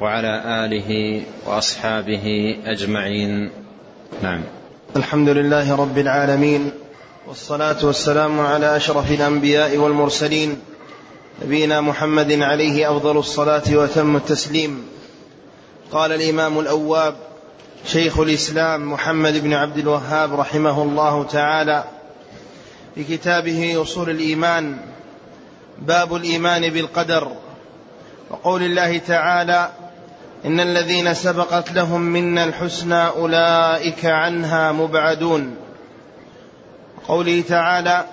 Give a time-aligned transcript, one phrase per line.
[0.00, 3.50] وعلى آله وأصحابه أجمعين.
[4.22, 4.42] نعم.
[4.96, 6.70] الحمد لله رب العالمين
[7.28, 10.60] والصلاة والسلام على أشرف الأنبياء والمرسلين
[11.44, 14.86] نبينا محمد عليه أفضل الصلاة وأتم التسليم.
[15.92, 17.14] قال الإمام الأواب
[17.86, 21.84] شيخ الإسلام محمد بن عبد الوهاب رحمه الله تعالى
[22.94, 24.76] في كتابه أصول الإيمان
[25.78, 27.32] باب الإيمان بالقدر
[28.30, 29.70] وقول الله تعالى
[30.44, 35.56] إن الذين سبقت لهم منا الحسنى أولئك عنها مبعدون.
[37.08, 38.04] قوله تعالى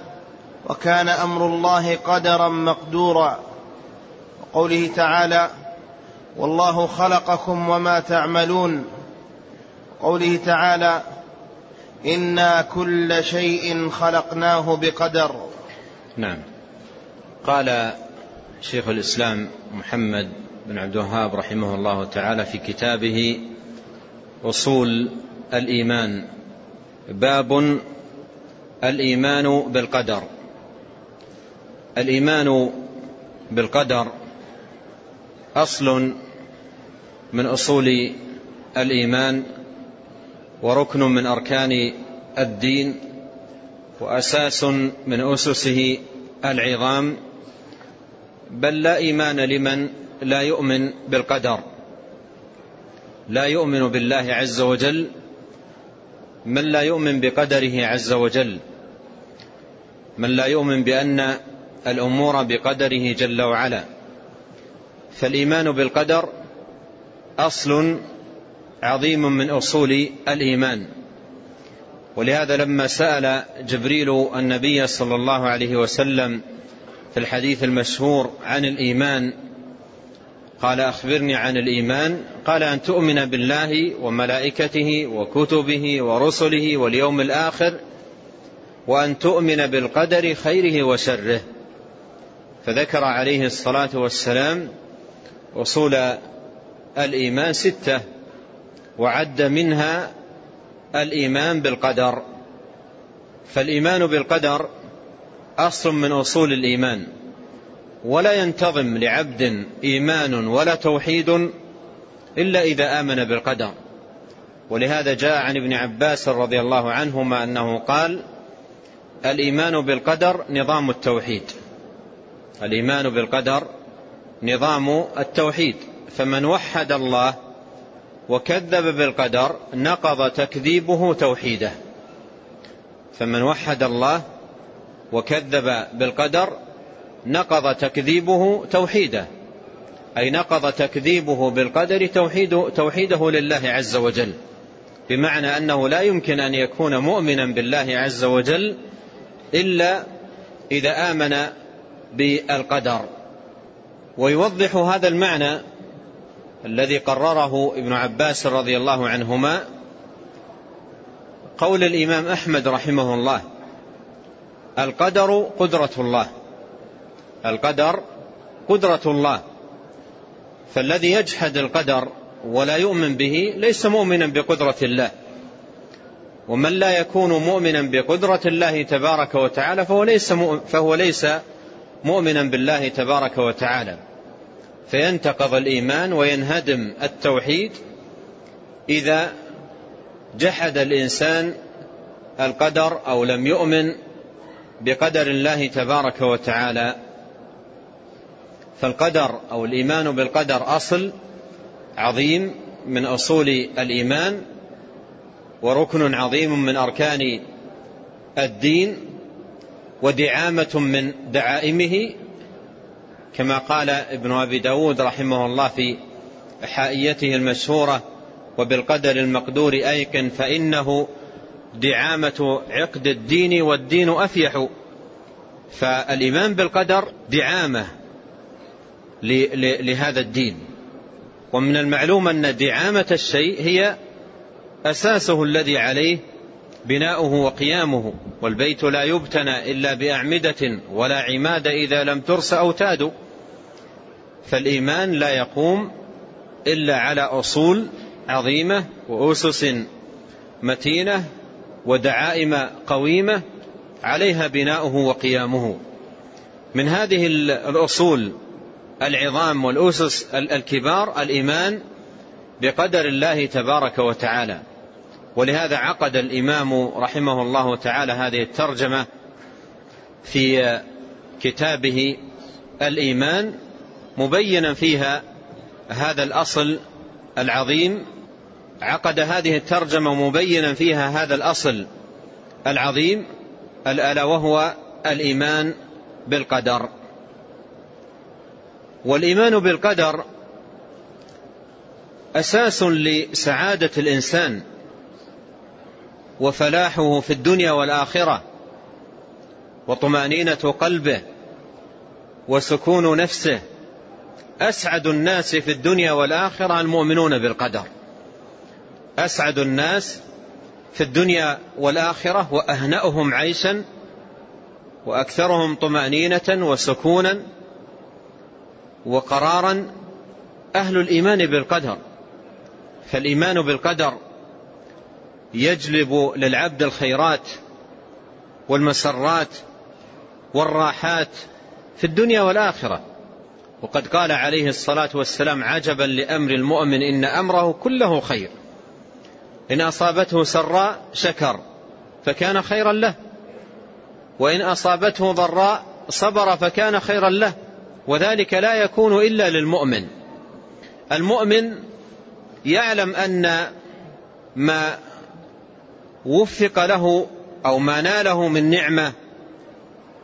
[0.70, 3.40] وكان أمر الله قدرا مقدورا.
[4.42, 5.50] وقوله تعالى
[6.38, 8.86] والله خلقكم وما تعملون.
[10.02, 11.02] قوله تعالى
[12.06, 15.36] إنا كل شيء خلقناه بقدر.
[16.18, 16.38] نعم.
[17.48, 17.94] قال
[18.62, 23.40] شيخ الإسلام محمد بن عبد الوهاب رحمه الله تعالى في كتابه
[24.44, 25.10] أصول
[25.54, 26.28] الإيمان.
[27.10, 27.80] باب
[28.84, 30.24] الإيمان بالقدر.
[31.98, 32.72] الإيمان
[33.52, 34.08] بالقدر
[35.56, 36.14] أصل
[37.34, 38.12] من أصول
[38.78, 39.44] الإيمان
[40.62, 41.94] وركن من أركان
[42.38, 42.96] الدين
[44.00, 44.64] وأساس
[45.08, 45.98] من أسسه
[46.46, 47.18] العظام.
[48.52, 49.90] بل لا إيمان لمن
[50.22, 51.60] لا يؤمن بالقدر
[53.30, 55.08] لا يؤمن بالله عز وجل
[56.46, 58.58] من لا يؤمن بقدره عز وجل
[60.18, 61.38] من لا يؤمن بأن
[61.88, 63.84] الأمور بقدره جل وعلا.
[65.12, 66.30] فالإيمان بالقدر
[67.40, 68.00] أصل
[68.84, 70.88] عظيم من أصول الإيمان.
[72.16, 76.42] ولهذا لما سأل جبريل النبي صلى الله عليه وسلم
[77.14, 79.34] في الحديث المشهور عن الإيمان
[80.62, 82.24] قال أخبرني عن الإيمان.
[82.46, 87.80] قال أن تؤمن بالله وملائكته وكتبه ورسله واليوم الآخر
[88.88, 91.42] وأن تؤمن بالقدر خيره وشره.
[92.66, 94.68] فذكر عليه الصلاة والسلام
[95.56, 95.96] أصول
[96.98, 98.02] الإيمان ستة
[98.98, 100.12] وعد منها
[100.96, 102.22] الإيمان بالقدر.
[103.54, 104.70] فالإيمان بالقدر
[105.58, 107.21] أصل من أصول الإيمان.
[108.06, 111.50] ولا ينتظم لعبد إيمان ولا توحيد
[112.38, 113.74] إلا إذا آمن بالقدر.
[114.70, 118.24] ولهذا جاء عن ابن عباس رضي الله عنهما أنه قال
[119.26, 121.44] الإيمان بالقدر نظام التوحيد.
[122.64, 123.64] الإيمان بالقدر
[124.44, 125.76] نظام التوحيد.
[126.18, 127.34] فمن وحد الله
[128.30, 131.72] وكذب بالقدر نقض تكذيبه توحيده.
[133.20, 134.22] فمن وحد الله
[135.12, 136.54] وكذب بالقدر
[137.26, 139.26] نقض تكذيبه توحيده.
[140.18, 144.34] أي نقض تكذيبه بالقدر توحيد توحيده لله عز وجل.
[145.10, 148.76] بمعنى أنه لا يمكن أن يكون مؤمنا بالله عز وجل
[149.54, 150.04] إلا
[150.72, 151.36] إذا آمن
[152.14, 153.02] بالقدر.
[154.18, 155.60] ويوضح هذا المعنى
[156.66, 159.64] الذي قرره ابن عباس رضي الله عنهما
[161.58, 163.42] قول الإمام أحمد رحمه الله
[164.80, 166.28] القدر قدرة الله.
[167.46, 168.04] القدر
[168.70, 169.42] قدرة الله.
[170.76, 172.08] فالذي يجحد القدر
[172.46, 175.12] ولا يؤمن به ليس مؤمنا بقدرة الله.
[176.48, 180.34] ومن لا يكون مؤمنا بقدرة الله تبارك وتعالى فهو ليس
[180.68, 181.28] فهو ليس
[182.04, 183.98] مؤمنا بالله تبارك وتعالى.
[184.92, 187.72] فينتقض الإيمان وينهدم التوحيد
[188.90, 189.34] إذا
[190.40, 191.54] جحد الإنسان
[192.40, 193.96] القدر أو لم يؤمن
[194.82, 196.96] بقدر الله تبارك وتعالى.
[198.82, 201.12] فالقدر أو الإيمان بالقدر أصل
[201.98, 202.56] عظيم
[202.88, 203.50] من أصول
[203.80, 204.42] الإيمان
[205.62, 207.40] وركن عظيم من أركان
[208.38, 208.98] الدين
[210.02, 212.10] ودعامة من دعائمه
[213.34, 215.98] كما قال ابن أبي داود رحمه الله في
[216.64, 218.04] حائيته المشهورة
[218.58, 221.08] وبالقدر المقدور أيقن فإنه
[221.76, 224.68] دعامة عقد الدين والدين أفيح.
[225.72, 228.01] فالإيمان بالقدر دعامة
[229.24, 230.58] لهذا الدين.
[231.54, 233.96] ومن المعلوم أن دعامة الشيء هي
[234.86, 236.18] أساسه الذي عليه
[236.86, 243.12] بناؤه وقيامه والبيت لا يبتنى إلا بأعمدة ولا عماد إذا لم ترس أوتاد
[244.46, 245.92] فالإيمان لا يقوم
[246.68, 247.88] إلا على أصول
[248.28, 249.76] عظيمة وأسس
[250.64, 251.24] متينة
[251.86, 252.56] ودعائم
[252.88, 253.42] قويمة
[254.04, 255.78] عليها بناؤه وقيامه.
[256.76, 258.32] من هذه الأصول
[259.02, 261.80] العظام والأسس الكبار الإيمان
[262.62, 264.62] بقدر الله تبارك وتعالى.
[265.36, 269.06] ولهذا عقد الإمام رحمه الله تعالى هذه الترجمة
[270.24, 270.80] في
[271.42, 272.18] كتابه
[272.82, 273.54] الإيمان
[274.18, 275.24] مبينا فيها
[275.90, 276.80] هذا الأصل
[277.38, 278.06] العظيم.
[278.82, 281.86] عقد هذه الترجمة مبينا فيها هذا الأصل
[282.68, 283.26] العظيم
[283.88, 284.74] ألا وهو
[285.06, 285.74] الإيمان
[286.28, 287.01] بالقدر.
[289.06, 290.26] والإيمان بالقدر
[292.36, 294.62] أساس لسعادة الإنسان
[296.40, 298.44] وفلاحه في الدنيا والآخرة
[299.88, 301.22] وطمأنينة قلبه
[302.48, 303.60] وسكون نفسه.
[304.62, 307.84] أسعد الناس في الدنيا والآخرة المؤمنون بالقدر.
[309.20, 310.20] أسعد الناس
[310.94, 313.84] في الدنيا والآخرة وأهنأهم عيشا
[315.06, 317.40] وأكثرهم طمأنينة وسكونا
[319.06, 319.92] وقرارا
[320.76, 321.98] أهل الإيمان بالقدر.
[323.12, 324.14] فالإيمان بالقدر
[325.54, 327.50] يجلب للعبد الخيرات
[328.70, 329.48] والمسرات
[330.54, 331.30] والراحات
[331.98, 333.02] في الدنيا والآخرة.
[333.82, 338.50] وقد قال عليه الصلاة والسلام عجبا لأمر المؤمن إن أمره كله خير.
[339.72, 341.60] إن أصابته سراء شكر
[342.26, 343.16] فكان خيرا له.
[344.40, 347.54] وإن أصابته ضراء صبر فكان خيرا له.
[348.08, 350.08] وذلك لا يكون إلا للمؤمن.
[351.12, 351.76] المؤمن
[352.66, 353.68] يعلم أن
[354.56, 355.00] ما
[356.26, 357.28] وفق له
[357.66, 359.14] أو ما ناله من نعمة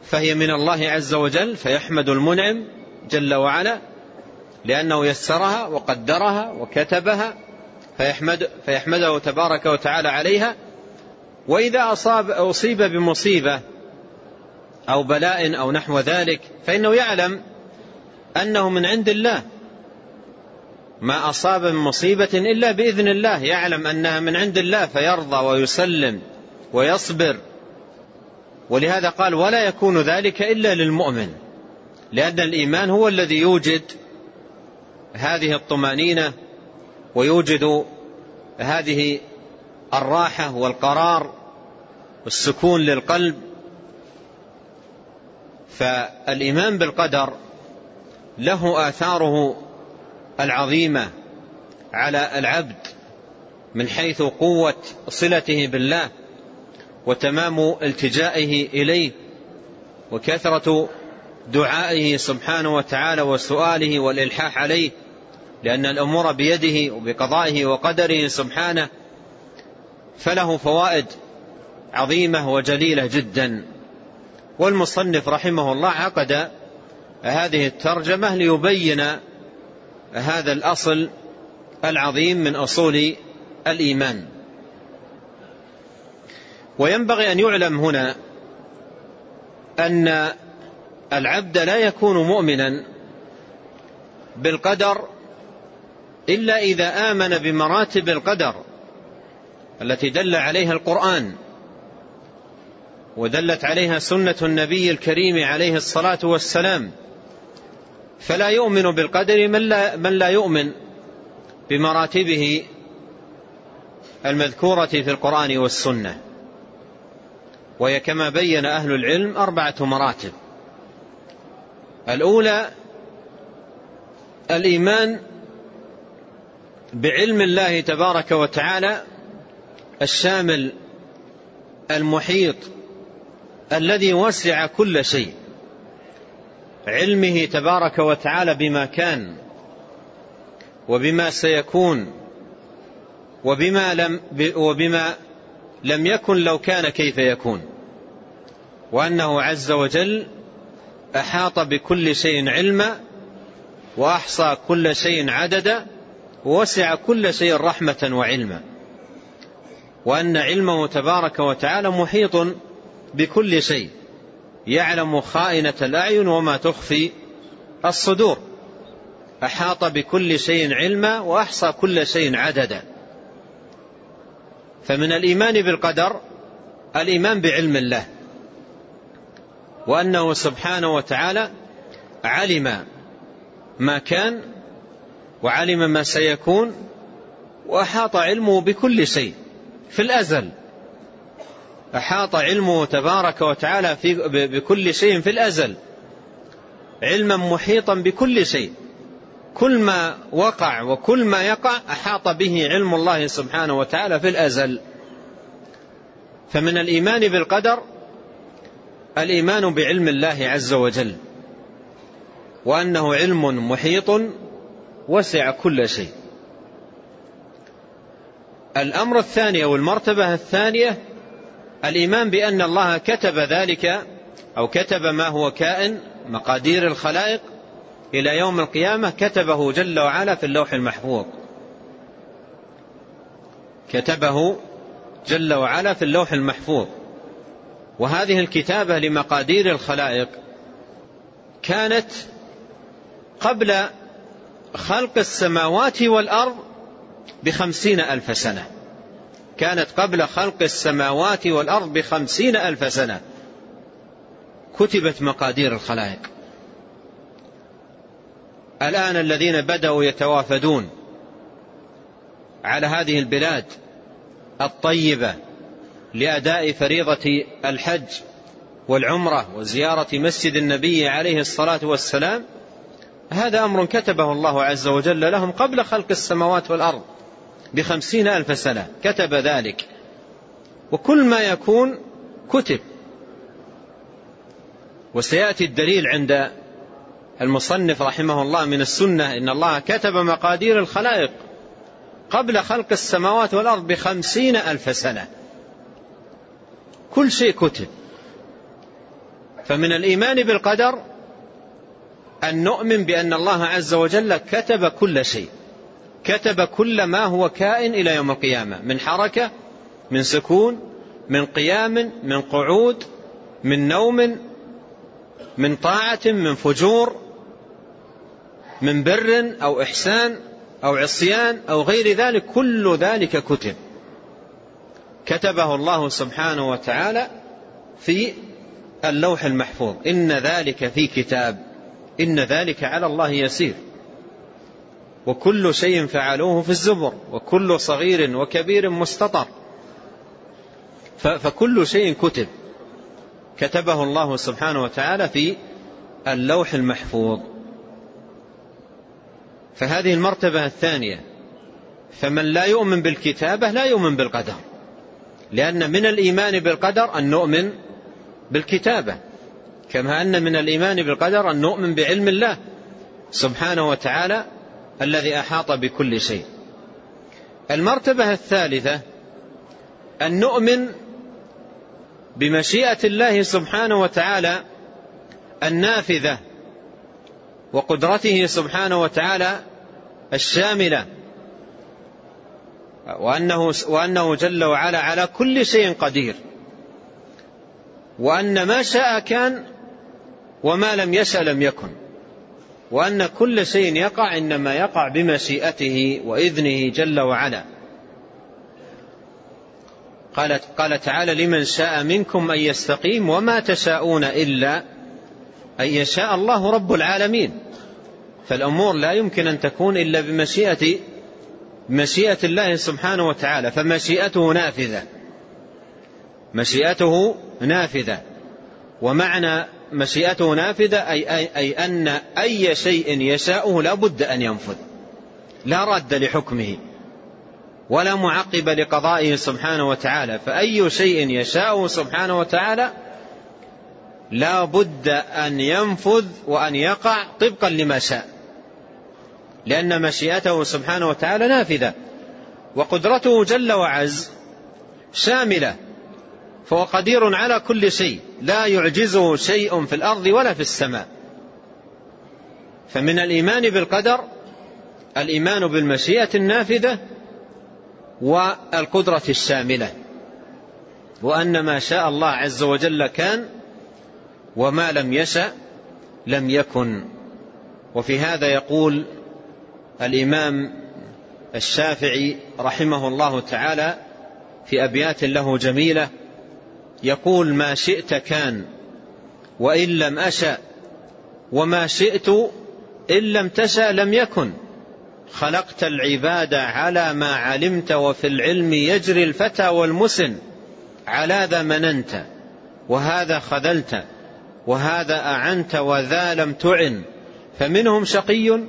[0.03, 2.67] فهي من الله عز وجل فيحمد المنعم
[3.09, 3.77] جل وعلا
[4.65, 7.33] لأنه يسرها وقدرها وكتبها
[7.97, 10.55] فيحمد فيحمده تبارك وتعالى عليها.
[11.47, 13.61] وإذا أصاب أصيب بمصيبة
[14.89, 17.41] أو بلاء أو نحو ذلك فإنه يعلم
[18.41, 19.43] أنه من عند الله.
[21.01, 23.43] ما أصاب من مصيبة إلا بإذن الله.
[23.43, 26.21] يعلم أنها من عند الله فيرضى ويسلم
[26.73, 27.37] ويصبر.
[28.69, 31.29] ولهذا قال ولا يكون ذلك إلا للمؤمن.
[32.11, 33.81] لأن الإيمان هو الذي يوجد
[35.13, 36.33] هذه الطمأنينة
[37.15, 37.85] ويوجد
[38.57, 39.19] هذه
[39.93, 41.33] الراحة والقرار
[42.25, 43.35] والسكون للقلب.
[45.69, 47.33] فالإيمان بالقدر
[48.39, 49.55] له آثاره
[50.39, 51.09] العظيمة
[51.93, 52.75] على العبد
[53.75, 54.75] من حيث قوة
[55.09, 56.09] صلته بالله
[57.05, 59.11] وتمام التجائه إليه
[60.11, 60.89] وكثرة
[61.53, 64.91] دعائه سبحانه وتعالى وسؤاله والإلحاح عليه
[65.63, 68.87] لأن الأمور بيده وبقضائه وقدره سبحانه
[70.17, 71.05] فله فوائد
[71.93, 73.65] عظيمة وجليلة جدا.
[74.59, 76.51] والمصنف رحمه الله عقد
[77.23, 79.03] هذه الترجمة ليبين
[80.13, 81.09] هذا الأصل
[81.85, 83.15] العظيم من أصول
[83.67, 84.25] الإيمان.
[86.79, 88.15] وينبغي أن يعلم هنا
[89.79, 90.31] أن
[91.13, 92.83] العبد لا يكون مؤمنا
[94.35, 95.07] بالقدر
[96.29, 98.55] إلا إذا آمن بمراتب القدر
[99.81, 101.35] التي دل عليها القرآن
[103.17, 106.91] ودلت عليها سنة النبي الكريم عليه الصلاة والسلام.
[108.19, 110.71] فلا يؤمن بالقدر من لا, من لا يؤمن
[111.69, 112.65] بمراتبه
[114.25, 116.21] المذكورة في القرآن والسنة.
[117.79, 120.31] وهي كما بين أهل العلم أربعة مراتب.
[122.09, 122.69] الأولى
[124.51, 125.19] الإيمان
[126.93, 129.03] بعلم الله تبارك وتعالى
[130.01, 130.71] الشامل
[131.91, 132.55] المحيط
[133.73, 135.33] الذي وسع كل شيء.
[136.87, 139.35] علمه تبارك وتعالى بما كان
[140.87, 142.13] وبما سيكون
[143.43, 144.19] وبما لم
[144.55, 145.15] وبما
[145.83, 147.61] لم يكن لو كان كيف يكون
[148.91, 150.27] وأنه عز وجل
[151.15, 152.99] أحاط بكل شيء علما
[153.97, 155.85] وأحصى كل شيء عددا
[156.45, 158.61] ووسع كل شيء رحمة وعلما
[160.05, 162.47] وأن علمه تبارك وتعالى محيط
[163.13, 163.89] بكل شيء.
[164.67, 167.11] يعلم خائنة الأعين وما تخفي
[167.85, 168.37] الصدور.
[169.43, 172.83] أحاط بكل شيء علما وأحصى كل شيء عددا.
[174.83, 176.21] فمن الإيمان بالقدر
[176.95, 178.05] الإيمان بعلم الله.
[179.87, 181.51] وأنه سبحانه وتعالى
[182.23, 182.85] علم
[183.79, 184.41] ما كان
[185.43, 186.73] وعلم ما سيكون
[187.67, 189.33] وأحاط علمه بكل شيء
[189.89, 190.49] في الأزل.
[191.95, 194.13] أحاط علمه تبارك وتعالى في
[194.47, 195.75] بكل شيء في الأزل
[197.03, 198.73] علما محيطا بكل شيء.
[199.53, 204.79] كل ما وقع وكل ما يقع أحاط به علم الله سبحانه وتعالى في الأزل.
[206.49, 207.79] فمن الإيمان بالقدر
[209.17, 211.15] الإيمان بعلم الله عز وجل
[212.65, 214.21] وأنه علم محيط
[215.07, 216.09] وسع كل شيء.
[218.77, 220.97] الأمر الثاني أو المرتبة الثانية
[221.85, 224.07] الإيمان بأن الله كتب ذلك
[224.57, 227.41] أو كتب ما هو كائن مقادير الخلائق
[228.13, 231.25] إلى يوم القيامة كتبه جل وعلا في اللوح المحفوظ.
[233.93, 234.57] كتبه
[235.27, 236.87] جل وعلا في اللوح المحفوظ.
[237.99, 240.29] وهذه الكتابة لمقادير الخلائق
[241.61, 242.11] كانت
[243.39, 243.75] قبل
[244.75, 246.55] خلق السماوات والأرض
[247.43, 248.76] بخمسين ألف سنة.
[249.57, 253.21] كانت قبل خلق السماوات والأرض بخمسين ألف سنة.
[254.79, 256.19] كتبت مقادير الخلائق.
[258.81, 260.89] الآن الذين بدأوا يتوافدون
[262.63, 263.65] على هذه البلاد
[264.61, 265.35] الطيبة
[266.13, 268.21] لأداء فريضة الحج
[268.87, 272.45] والعمرة وزيارة مسجد النبي عليه الصلاة والسلام
[273.31, 277.01] هذا أمر كتبه الله عز وجل لهم قبل خلق السماوات والأرض.
[277.73, 279.85] بخمسين ألف سنة كتب ذلك.
[280.91, 281.99] وكل ما يكون
[282.49, 282.79] كتب.
[285.13, 286.51] وسيأتي الدليل عند
[287.41, 291.31] المصنف رحمه الله من السنة إن الله كتب مقادير الخلائق
[292.29, 295.27] قبل خلق السماوات والأرض بخمسين ألف سنة.
[297.11, 297.87] كل شيء كتب.
[299.65, 301.01] فمن الإيمان بالقدر
[302.43, 305.49] أن نؤمن بأن الله عز وجل كتب كل شيء.
[306.27, 308.81] كتب كل ما هو كائن إلى يوم القيامة.
[308.81, 309.51] من حركة
[310.11, 310.79] من سكون
[311.29, 313.03] من قيام من قعود
[313.63, 314.37] من نوم
[315.57, 317.15] من طاعة من فجور
[318.81, 320.35] من بر أو إحسان
[320.83, 322.45] أو عصيان أو غير ذلك.
[322.45, 323.75] كل ذلك كتب.
[325.25, 327.27] كتبه الله سبحانه وتعالى
[327.99, 328.33] في
[329.05, 329.95] اللوح المحفوظ.
[330.07, 331.63] إن ذلك في كتاب.
[332.19, 333.73] إن ذلك على الله يسير.
[335.27, 339.47] وكل شيء فعلوه في الزبر وكل صغير وكبير مستطر.
[341.17, 342.47] فكل شيء كتب.
[343.57, 345.55] كتبه الله سبحانه وتعالى في
[346.27, 347.39] اللوح المحفوظ.
[349.75, 351.23] فهذه المرتبة الثانية.
[352.11, 354.55] فمن لا يؤمن بالكتابة لا يؤمن بالقدر.
[355.51, 357.71] لأن من الإيمان بالقدر أن نؤمن
[358.51, 359.17] بالكتابة.
[359.89, 362.57] كما أن من الإيمان بالقدر أن نؤمن بعلم الله
[363.31, 364.45] سبحانه وتعالى
[365.01, 366.45] الذي أحاط بكل شيء.
[367.71, 368.99] المرتبة الثالثة
[370.21, 370.87] أن نؤمن
[372.35, 374.63] بمشيئة الله سبحانه وتعالى
[375.63, 376.39] النافذة
[377.73, 379.59] وقدرته سبحانه وتعالى
[380.33, 381.05] الشاملة.
[383.19, 386.35] وأنه, وأنه جل وعلا على كل شيء قدير.
[388.19, 389.63] وأن ما شاء كان
[390.63, 392.06] وما لم يشأ لم يكن.
[392.91, 397.63] وأن كل شيء يقع إنما يقع بمشيئته وإذنه جل وعلا.
[400.35, 404.83] قالت قال تعالى لمن شاء منكم أن يستقيم وما تشاءون إلا
[405.79, 407.59] أن يشاء الله رب العالمين.
[408.47, 410.97] فالأمور لا يمكن أن تكون إلا بمشيئة
[411.89, 415.03] مشيئة الله سبحانه وتعالى فمشيئته نافذة.
[416.53, 418.21] مشيئته نافذة.
[419.01, 424.75] ومعنى مشيئته نافذة أي, أي, أي أن أي شيء يشاءه لا بد أن ينفذ.
[425.65, 426.77] لا رد لحكمه
[427.89, 430.39] ولا معقب لقضائه سبحانه وتعالى.
[430.45, 432.91] فأي شيء يشاءه سبحانه وتعالى
[434.31, 438.27] لا بد أن ينفذ وأن يقع طبقا لما شاء.
[439.65, 441.93] لأن مشيئته سبحانه وتعالى نافذة
[442.75, 444.29] وقدرته جل وعز
[445.13, 445.86] شاملة.
[446.69, 448.19] فهو قدير على كل شيء.
[448.41, 451.07] لا يعجزه شيء في الأرض ولا في السماء.
[452.89, 454.19] فمن الإيمان بالقدر
[455.17, 456.99] الإيمان بالمشيئة النافذة
[458.21, 459.93] والقدرة الشاملة.
[461.21, 463.45] وأن ما شاء الله عز وجل كان
[464.55, 465.51] وما لم يشأ
[466.27, 467.05] لم يكن.
[467.95, 469.05] وفي هذا يقول
[470.01, 470.73] الإمام
[471.55, 473.97] الشافعي رحمه الله تعالى
[474.65, 476.09] في أبيات له جميلة
[477.03, 478.65] يقول ما شئت كان
[479.59, 480.57] وإن لم أشأ
[481.51, 482.29] وما شئت
[483.11, 484.51] إن لم تشأ لم يكن.
[485.31, 490.35] خلقت العباد على ما علمت وفي العلم يجري الفتى والمسن.
[491.07, 492.25] على ذا مننت
[492.89, 494.03] وهذا خذلت
[494.67, 497.01] وهذا أعنت وذا لم تعن.
[497.59, 498.59] فمنهم شقي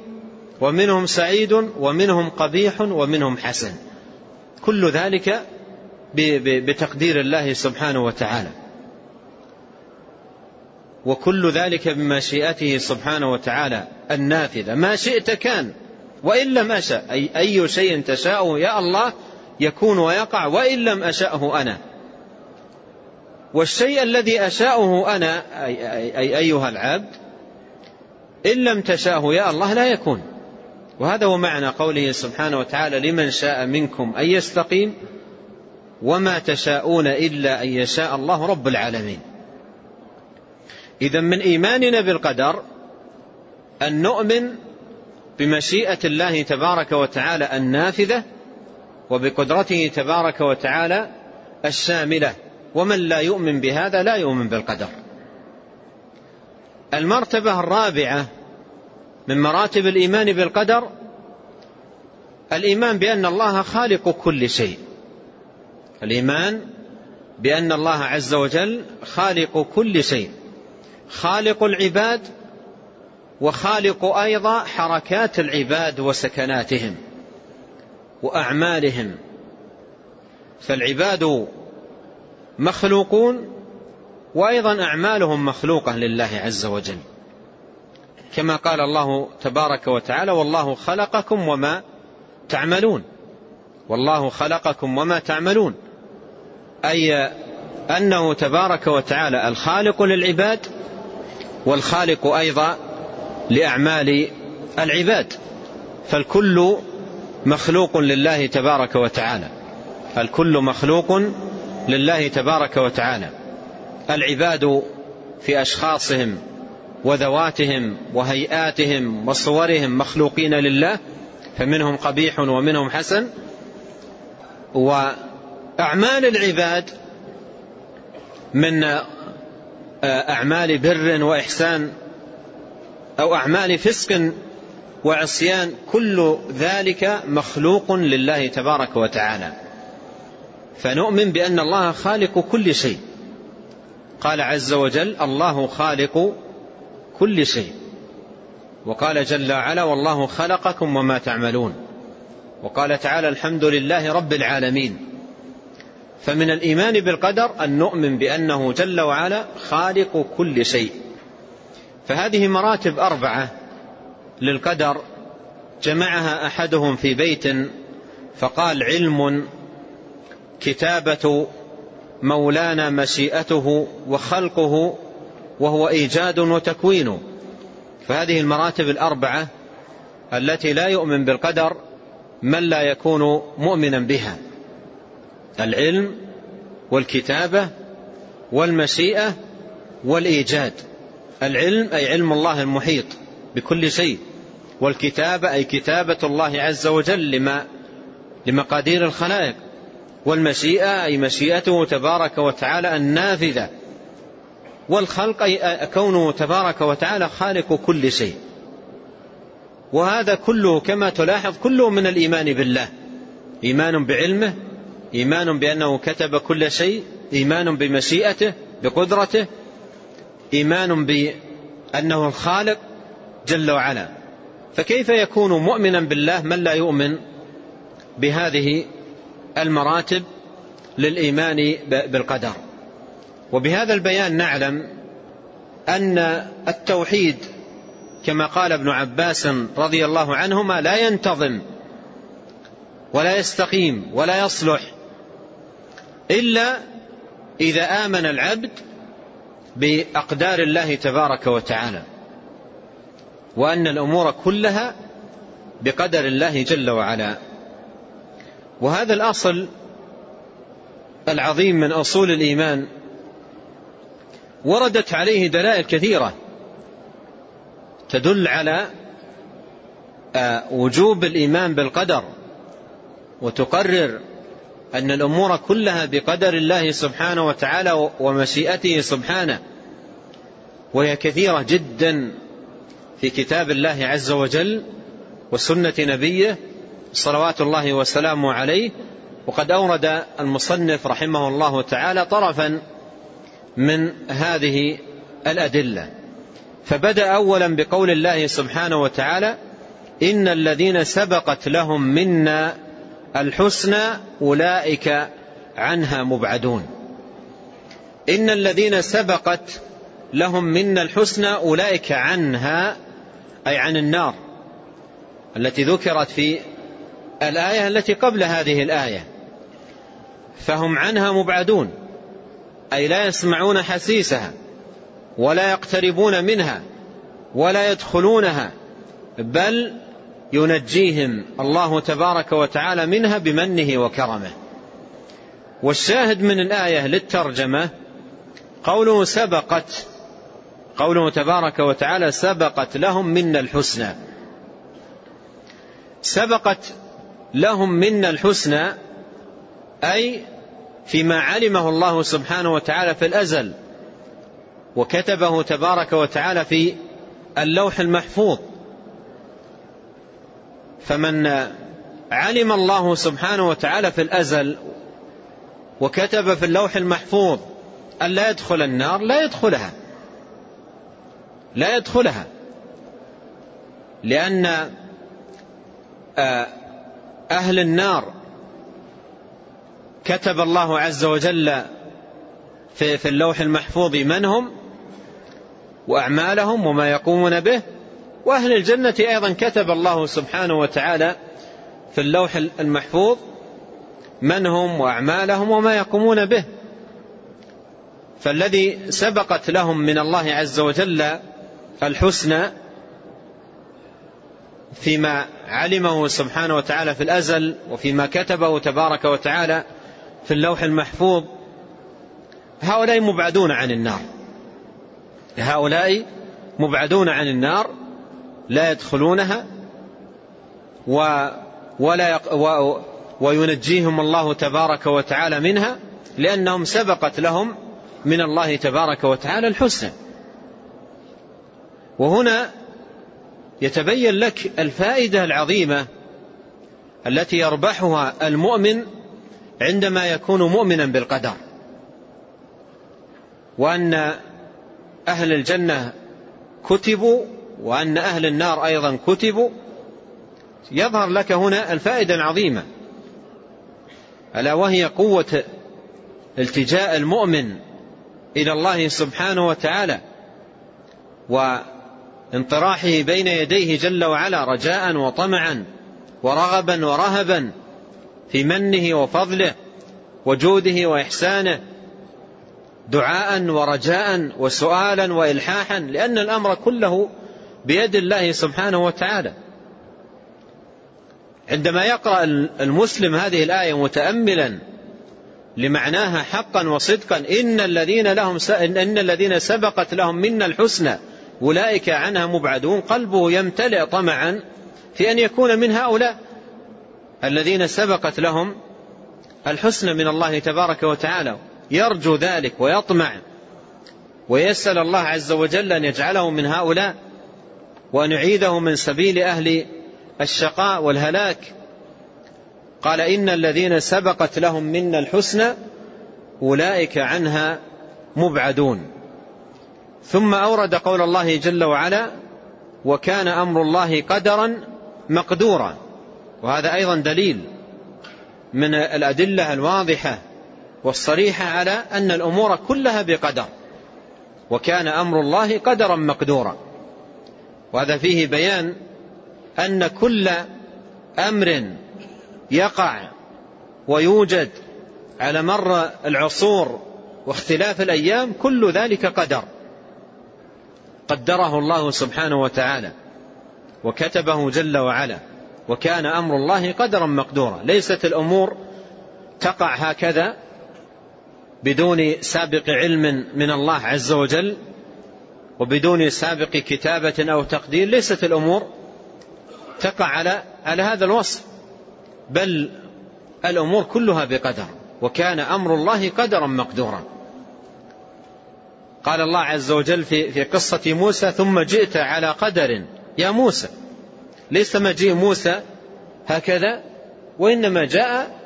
[0.60, 3.72] ومنهم سعيد ومنهم قبيح ومنهم حسن.
[4.62, 5.42] كل ذلك
[6.14, 8.50] بتقدير الله سبحانه وتعالى.
[11.06, 14.74] وكل ذلك بمشيئته سبحانه وتعالى النافذة.
[14.74, 15.72] ما شئت كان
[16.22, 19.12] وإن لم أشأ أي, أي شيء تشاءه يا الله
[19.60, 21.78] يكون ويقع وإن لم أشأه أنا.
[23.54, 27.08] والشيء الذي أشاءه أنا أي, أي, أي أيها العبد
[28.46, 30.22] إن لم تشاءه يا الله لا يكون.
[31.00, 34.94] وهذا هو معنى قوله سبحانه وتعالى لمن شاء منكم أن يستقيم
[36.02, 39.20] وما تشاءون إلا أن يشاء الله رب العالمين.
[41.02, 42.62] إذا من إيماننا بالقدر
[43.82, 44.54] أن نؤمن
[45.38, 48.22] بمشيئة الله تبارك وتعالى النافذة
[49.10, 51.10] وبقدرته تبارك وتعالى
[51.64, 52.34] الشاملة.
[52.74, 54.88] ومن لا يؤمن بهذا لا يؤمن بالقدر.
[56.94, 58.26] المرتبة الرابعة
[59.28, 60.88] من مراتب الإيمان بالقدر
[62.52, 64.78] الإيمان بأن الله خالق كل شيء.
[66.02, 66.60] الإيمان
[67.38, 70.30] بأن الله عز وجل خالق كل شيء
[71.10, 72.20] خالق العباد
[73.40, 76.94] وخالق أيضا حركات العباد وسكناتهم
[78.22, 79.14] وأعمالهم.
[80.60, 81.48] فالعباد
[82.58, 83.48] مخلوقون
[84.34, 86.98] وأيضا أعمالهم مخلوقة لله عز وجل.
[88.36, 91.82] كما قال الله تبارك وتعالى والله خلقكم وما
[92.48, 93.02] تعملون
[93.88, 95.74] والله خلقكم وما تعملون
[96.84, 97.30] أي
[97.96, 100.66] أنه تبارك وتعالى الخالق للعباد
[101.66, 102.76] والخالق أيضا
[103.50, 104.28] لأعمال
[104.78, 105.32] العباد
[106.08, 106.76] فالكل
[107.46, 109.48] مخلوق لله تبارك وتعالى
[110.18, 111.22] الكل مخلوق
[111.88, 113.30] لله تبارك وتعالى
[114.10, 114.82] العباد
[115.40, 116.38] في أشخاصهم
[117.04, 120.98] وذواتهم وهيئاتهم وصورهم مخلوقين لله
[121.58, 123.26] فمنهم قبيح ومنهم حسن
[125.78, 126.90] وأعمال العباد
[128.54, 128.84] من
[130.04, 131.92] أعمال بر وإحسان
[133.20, 134.32] أو أعمال فسق
[135.04, 139.52] وعصيان كل ذلك مخلوق لله تبارك وتعالى.
[140.78, 142.98] فنؤمن بأن الله خالق كل شيء.
[144.20, 146.34] قال عز وجل الله خالق
[147.18, 147.72] كل شيء.
[148.86, 151.74] وقال جل وعلا والله خلقكم وما تعملون.
[152.62, 155.17] وقال تعالى الحمد لله رب العالمين.
[156.22, 160.90] فمن الإيمان بالقدر أن نؤمن بأنه جل وعلا خالق كل شيء.
[162.08, 163.50] فهذه مراتب أربعة
[164.40, 165.00] للقدر.
[165.82, 167.44] جمعها أحدهم في بيت
[168.36, 169.46] فقال علم
[170.60, 171.46] كتابة
[172.22, 174.98] مولانا مشيئته وخلقه
[175.60, 177.18] وهو إيجاد وتكوين.
[178.08, 179.48] فهذه المراتب الأربعة
[180.32, 181.76] التي لا يؤمن بالقدر
[182.42, 184.36] من لا يكون مؤمنا بها.
[185.60, 186.14] العلم
[186.90, 187.68] والكتابة
[188.52, 189.34] والمشيئة
[190.04, 190.72] والإيجاد.
[191.42, 193.04] العلم أي علم الله المحيط
[193.56, 194.18] بكل شيء
[194.80, 197.64] والكتابة أي كتابة الله عز وجل لما
[198.46, 199.54] لمقادير الخلائق
[200.26, 203.70] والمشيئة أي مشيئته تبارك وتعالى النافذة
[204.88, 208.34] والخلق أي كونه تبارك وتعالى خالق كل شيء.
[209.92, 212.88] وهذا كله كما تلاحظ كله من الإيمان بالله
[213.64, 214.54] إيمان بعلمه
[215.14, 219.46] إيمان بأنه كتب كل شيء إيمان بمشيئته بقدرته
[220.54, 222.78] إيمان بأنه الخالق
[223.46, 224.08] جل وعلا.
[224.76, 227.18] فكيف يكون مؤمنا بالله من لا يؤمن
[228.18, 228.84] بهذه
[229.58, 230.22] المراتب
[230.98, 232.52] للإيمان بالقدر؟
[233.52, 234.88] وبهذا البيان نعلم
[235.88, 236.18] أن
[236.68, 237.36] التوحيد
[238.24, 241.60] كما قال ابن عباس رضي الله عنهما لا ينتظم
[243.12, 244.80] ولا يستقيم ولا يصلح
[246.30, 246.78] إلا
[247.60, 248.70] إذا آمن العبد
[249.76, 252.02] بأقدار الله تبارك وتعالى
[253.56, 254.94] وأن الأمور كلها
[255.82, 257.38] بقدر الله جل وعلا.
[258.80, 259.68] وهذا الأصل
[261.28, 262.86] العظيم من أصول الإيمان
[264.64, 266.34] وردت عليه دلائل كثيرة
[268.08, 268.86] تدل على
[270.36, 272.22] آه، وجوب الإيمان بالقدر
[273.42, 274.20] وتقرر
[274.94, 279.58] أن الأمور كلها بقدر الله سبحانه وتعالى ومشيئته سبحانه.
[280.94, 282.32] وهي كثيرة جدا
[283.20, 284.82] في كتاب الله عز وجل
[285.52, 286.58] وسنة نبيه
[287.12, 288.90] صلوات الله وسلامه عليه.
[289.46, 292.80] وقد أورد المصنف رحمه الله تعالى طرفا
[293.76, 294.98] من هذه
[295.46, 296.10] الأدلة.
[296.84, 299.56] فبدأ أولا بقول الله سبحانه وتعالى
[300.22, 302.87] إن الذين سبقت لهم منا
[303.40, 304.04] الحسنى
[304.42, 305.28] أولئك
[305.76, 306.86] عنها مبعدون.
[308.28, 309.80] إن الذين سبقت
[310.32, 312.96] لهم منا الحسنى أولئك عنها
[313.66, 314.34] أي عن النار
[315.56, 316.58] التي ذكرت في
[317.42, 319.24] الآية التي قبل هذه الآية.
[320.58, 321.90] فهم عنها مبعدون
[322.92, 324.52] أي لا يسمعون حسيسها
[325.38, 326.82] ولا يقتربون منها
[327.54, 328.72] ولا يدخلونها
[329.38, 329.92] بل
[330.52, 334.50] ينجيهم الله تبارك وتعالى منها بمنه وكرمه.
[335.82, 337.88] والشاهد من الآية للترجمة
[338.84, 340.06] قوله سبقت
[340.96, 344.16] قوله تبارك وتعالى سبقت لهم منا الحسنى.
[346.22, 346.92] سبقت
[347.54, 348.92] لهم منا الحسنى
[350.04, 350.42] أي
[351.06, 353.72] فيما علمه الله سبحانه وتعالى في الأزل
[354.96, 356.94] وكتبه تبارك وتعالى في
[357.58, 358.58] اللوح المحفوظ.
[361.00, 361.46] فمن
[362.32, 364.76] علم الله سبحانه وتعالى في الأزل
[366.00, 367.58] وكتب في اللوح المحفوظ
[368.22, 369.90] أن لا يدخل النار لا يدخلها.
[371.74, 372.46] لا يدخلها.
[374.24, 374.66] لأن
[376.38, 376.66] آه،
[377.50, 378.32] أهل النار
[380.24, 381.82] كتب الله عز وجل
[382.94, 384.72] في, في اللوح المحفوظ من هم؟
[386.08, 387.82] وأعمالهم وما يقومون به؟
[388.44, 391.36] وأهل الجنة أيضا كتب الله سبحانه وتعالى
[392.14, 393.36] في اللوح المحفوظ
[394.42, 396.64] من هم وأعمالهم وما يقومون به.
[398.40, 401.38] فالذي سبقت لهم من الله عز وجل
[402.02, 402.62] الحسنى
[404.94, 409.84] فيما علمه سبحانه وتعالى في الأزل وفيما كتبه تبارك وتعالى
[410.44, 411.44] في اللوح المحفوظ
[412.82, 414.20] هؤلاء مبعدون عن النار.
[415.58, 416.26] هؤلاء
[416.78, 417.90] مبعدون عن النار
[418.68, 419.66] لا يدخلونها
[421.06, 421.48] و
[422.00, 423.00] ولا و
[423.40, 425.96] وينجيهم الله تبارك وتعالى منها
[426.38, 427.74] لأنهم سبقت لهم
[428.24, 430.10] من الله تبارك وتعالى الحسنى.
[432.18, 432.70] وهنا
[433.82, 436.06] يتبين لك الفائدة العظيمة
[437.26, 439.02] التي يربحها المؤمن
[439.80, 441.54] عندما يكون مؤمنا بالقدر.
[443.78, 444.34] وأن
[445.28, 446.12] أهل الجنة
[446.88, 447.44] كتبوا
[447.82, 449.70] وأن أهل النار أيضا كتبوا.
[450.92, 452.82] يظهر لك هنا الفائدة العظيمة.
[454.56, 455.64] ألا وهي قوة
[456.58, 457.76] التجاء المؤمن
[458.56, 460.20] إلى الله سبحانه وتعالى
[461.48, 465.84] وانطراحه بين يديه جل وعلا رجاء وطمعا
[466.42, 467.70] ورغبا ورهبا
[468.50, 469.74] في منه وفضله
[470.46, 471.80] وجوده وإحسانه
[473.08, 477.28] دعاء ورجاء وسؤالا وإلحاحا لأن الأمر كله
[477.88, 479.52] بيد الله سبحانه وتعالى.
[481.68, 482.44] عندما يقرأ
[482.80, 484.78] المسلم هذه الآية متأملا
[485.76, 491.18] لمعناها حقا وصدقا إن الذين لهم إن الذين سبقت لهم منا الحسنى
[491.62, 494.60] أولئك عنها مبعدون قلبه يمتلئ طمعا
[495.14, 496.38] في أن يكون من هؤلاء
[497.44, 498.74] الذين سبقت لهم
[499.66, 501.56] الحسنى من الله تبارك وتعالى.
[501.90, 503.32] يرجو ذلك ويطمع
[504.48, 507.27] ويسأل الله عز وجل أن يجعله من هؤلاء
[508.12, 509.86] وأن يعيده من سبيل أهل
[510.40, 511.58] الشقاء والهلاك.
[513.02, 515.74] قال إن الذين سبقت لهم منا الحسنى
[516.62, 517.78] أولئك عنها
[518.36, 519.06] مبعدون.
[520.24, 522.30] ثم أورد قول الله جل وعلا
[523.04, 524.80] وكان أمر الله قدرا
[525.28, 525.96] مقدورا.
[526.62, 527.60] وهذا أيضا دليل
[528.74, 530.38] من الأدلة الواضحة
[531.04, 533.64] والصريحة على أن الأمور كلها بقدر.
[534.70, 536.76] وكان أمر الله قدرا مقدورا.
[537.92, 538.94] وهذا فيه بيان
[539.78, 540.48] أن كل
[541.38, 541.84] أمر
[542.70, 543.28] يقع
[544.08, 544.70] ويوجد
[545.40, 547.00] على مر العصور
[547.46, 549.62] واختلاف الأيام كل ذلك قدر.
[551.28, 553.12] قدره الله سبحانه وتعالى
[554.04, 555.38] وكتبه جل وعلا
[555.88, 557.80] وكان أمر الله قدرا مقدورا.
[557.84, 558.76] ليست الأمور
[559.60, 560.56] تقع هكذا
[561.84, 564.76] بدون سابق علم من الله عز وجل
[565.78, 568.86] وبدون سابق كتابة أو تقدير ليست الأمور
[570.00, 571.62] تقع على على هذا الوصف.
[572.50, 572.90] بل
[573.64, 574.86] الأمور كلها بقدر
[575.22, 577.24] وكان أمر الله قدرا مقدورا.
[579.24, 583.04] قال الله عز وجل في, في قصة موسى ثم جئت على قدر
[583.38, 583.88] يا موسى.
[584.70, 585.82] ليس مجيء موسى
[586.46, 587.02] هكذا
[587.58, 588.58] وإنما جاء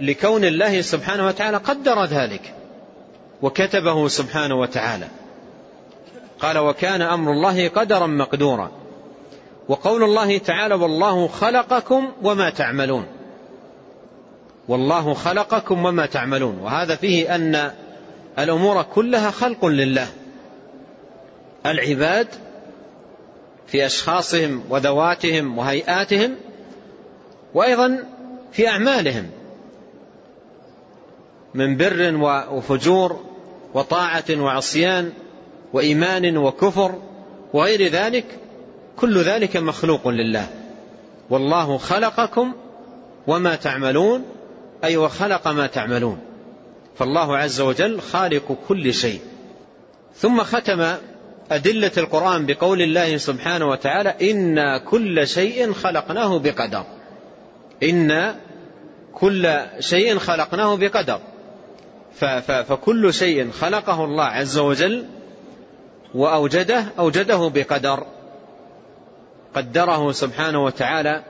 [0.00, 2.54] لكون الله سبحانه وتعالى قدر ذلك.
[3.42, 5.08] وكتبه سبحانه وتعالى.
[6.40, 8.70] قال وكان أمر الله قدرا مقدورا.
[9.68, 13.06] وقول الله تعالى والله خلقكم وما تعملون.
[14.68, 16.58] والله خلقكم وما تعملون.
[16.58, 17.72] وهذا فيه أن
[18.38, 20.06] الأمور كلها خلق لله.
[21.66, 22.28] العباد
[23.66, 26.34] في أشخاصهم وذواتهم وهيئاتهم
[27.54, 28.04] وأيضا
[28.52, 29.30] في أعمالهم.
[31.54, 32.16] من بر
[32.52, 33.27] وفجور
[33.74, 35.12] وطاعة وعصيان
[35.72, 36.94] وإيمان وكفر
[37.52, 38.24] وغير ذلك
[38.96, 40.46] كل ذلك مخلوق لله.
[41.30, 42.52] والله خلقكم
[43.26, 44.24] وما تعملون
[44.84, 46.18] أي وخلق ما تعملون.
[46.98, 49.20] فالله عز وجل خالق كل شيء.
[50.16, 50.94] ثم ختم
[51.50, 56.84] أدلة القرآن بقول الله سبحانه وتعالى إنا كل شيء خلقناه بقدر.
[57.82, 58.36] إنا
[59.12, 61.20] كل شيء خلقناه بقدر.
[62.68, 65.06] فكل شيء خلقه الله عز وجل
[66.14, 68.06] وأوجده أوجده بقدر
[69.54, 71.22] قدره سبحانه وتعالى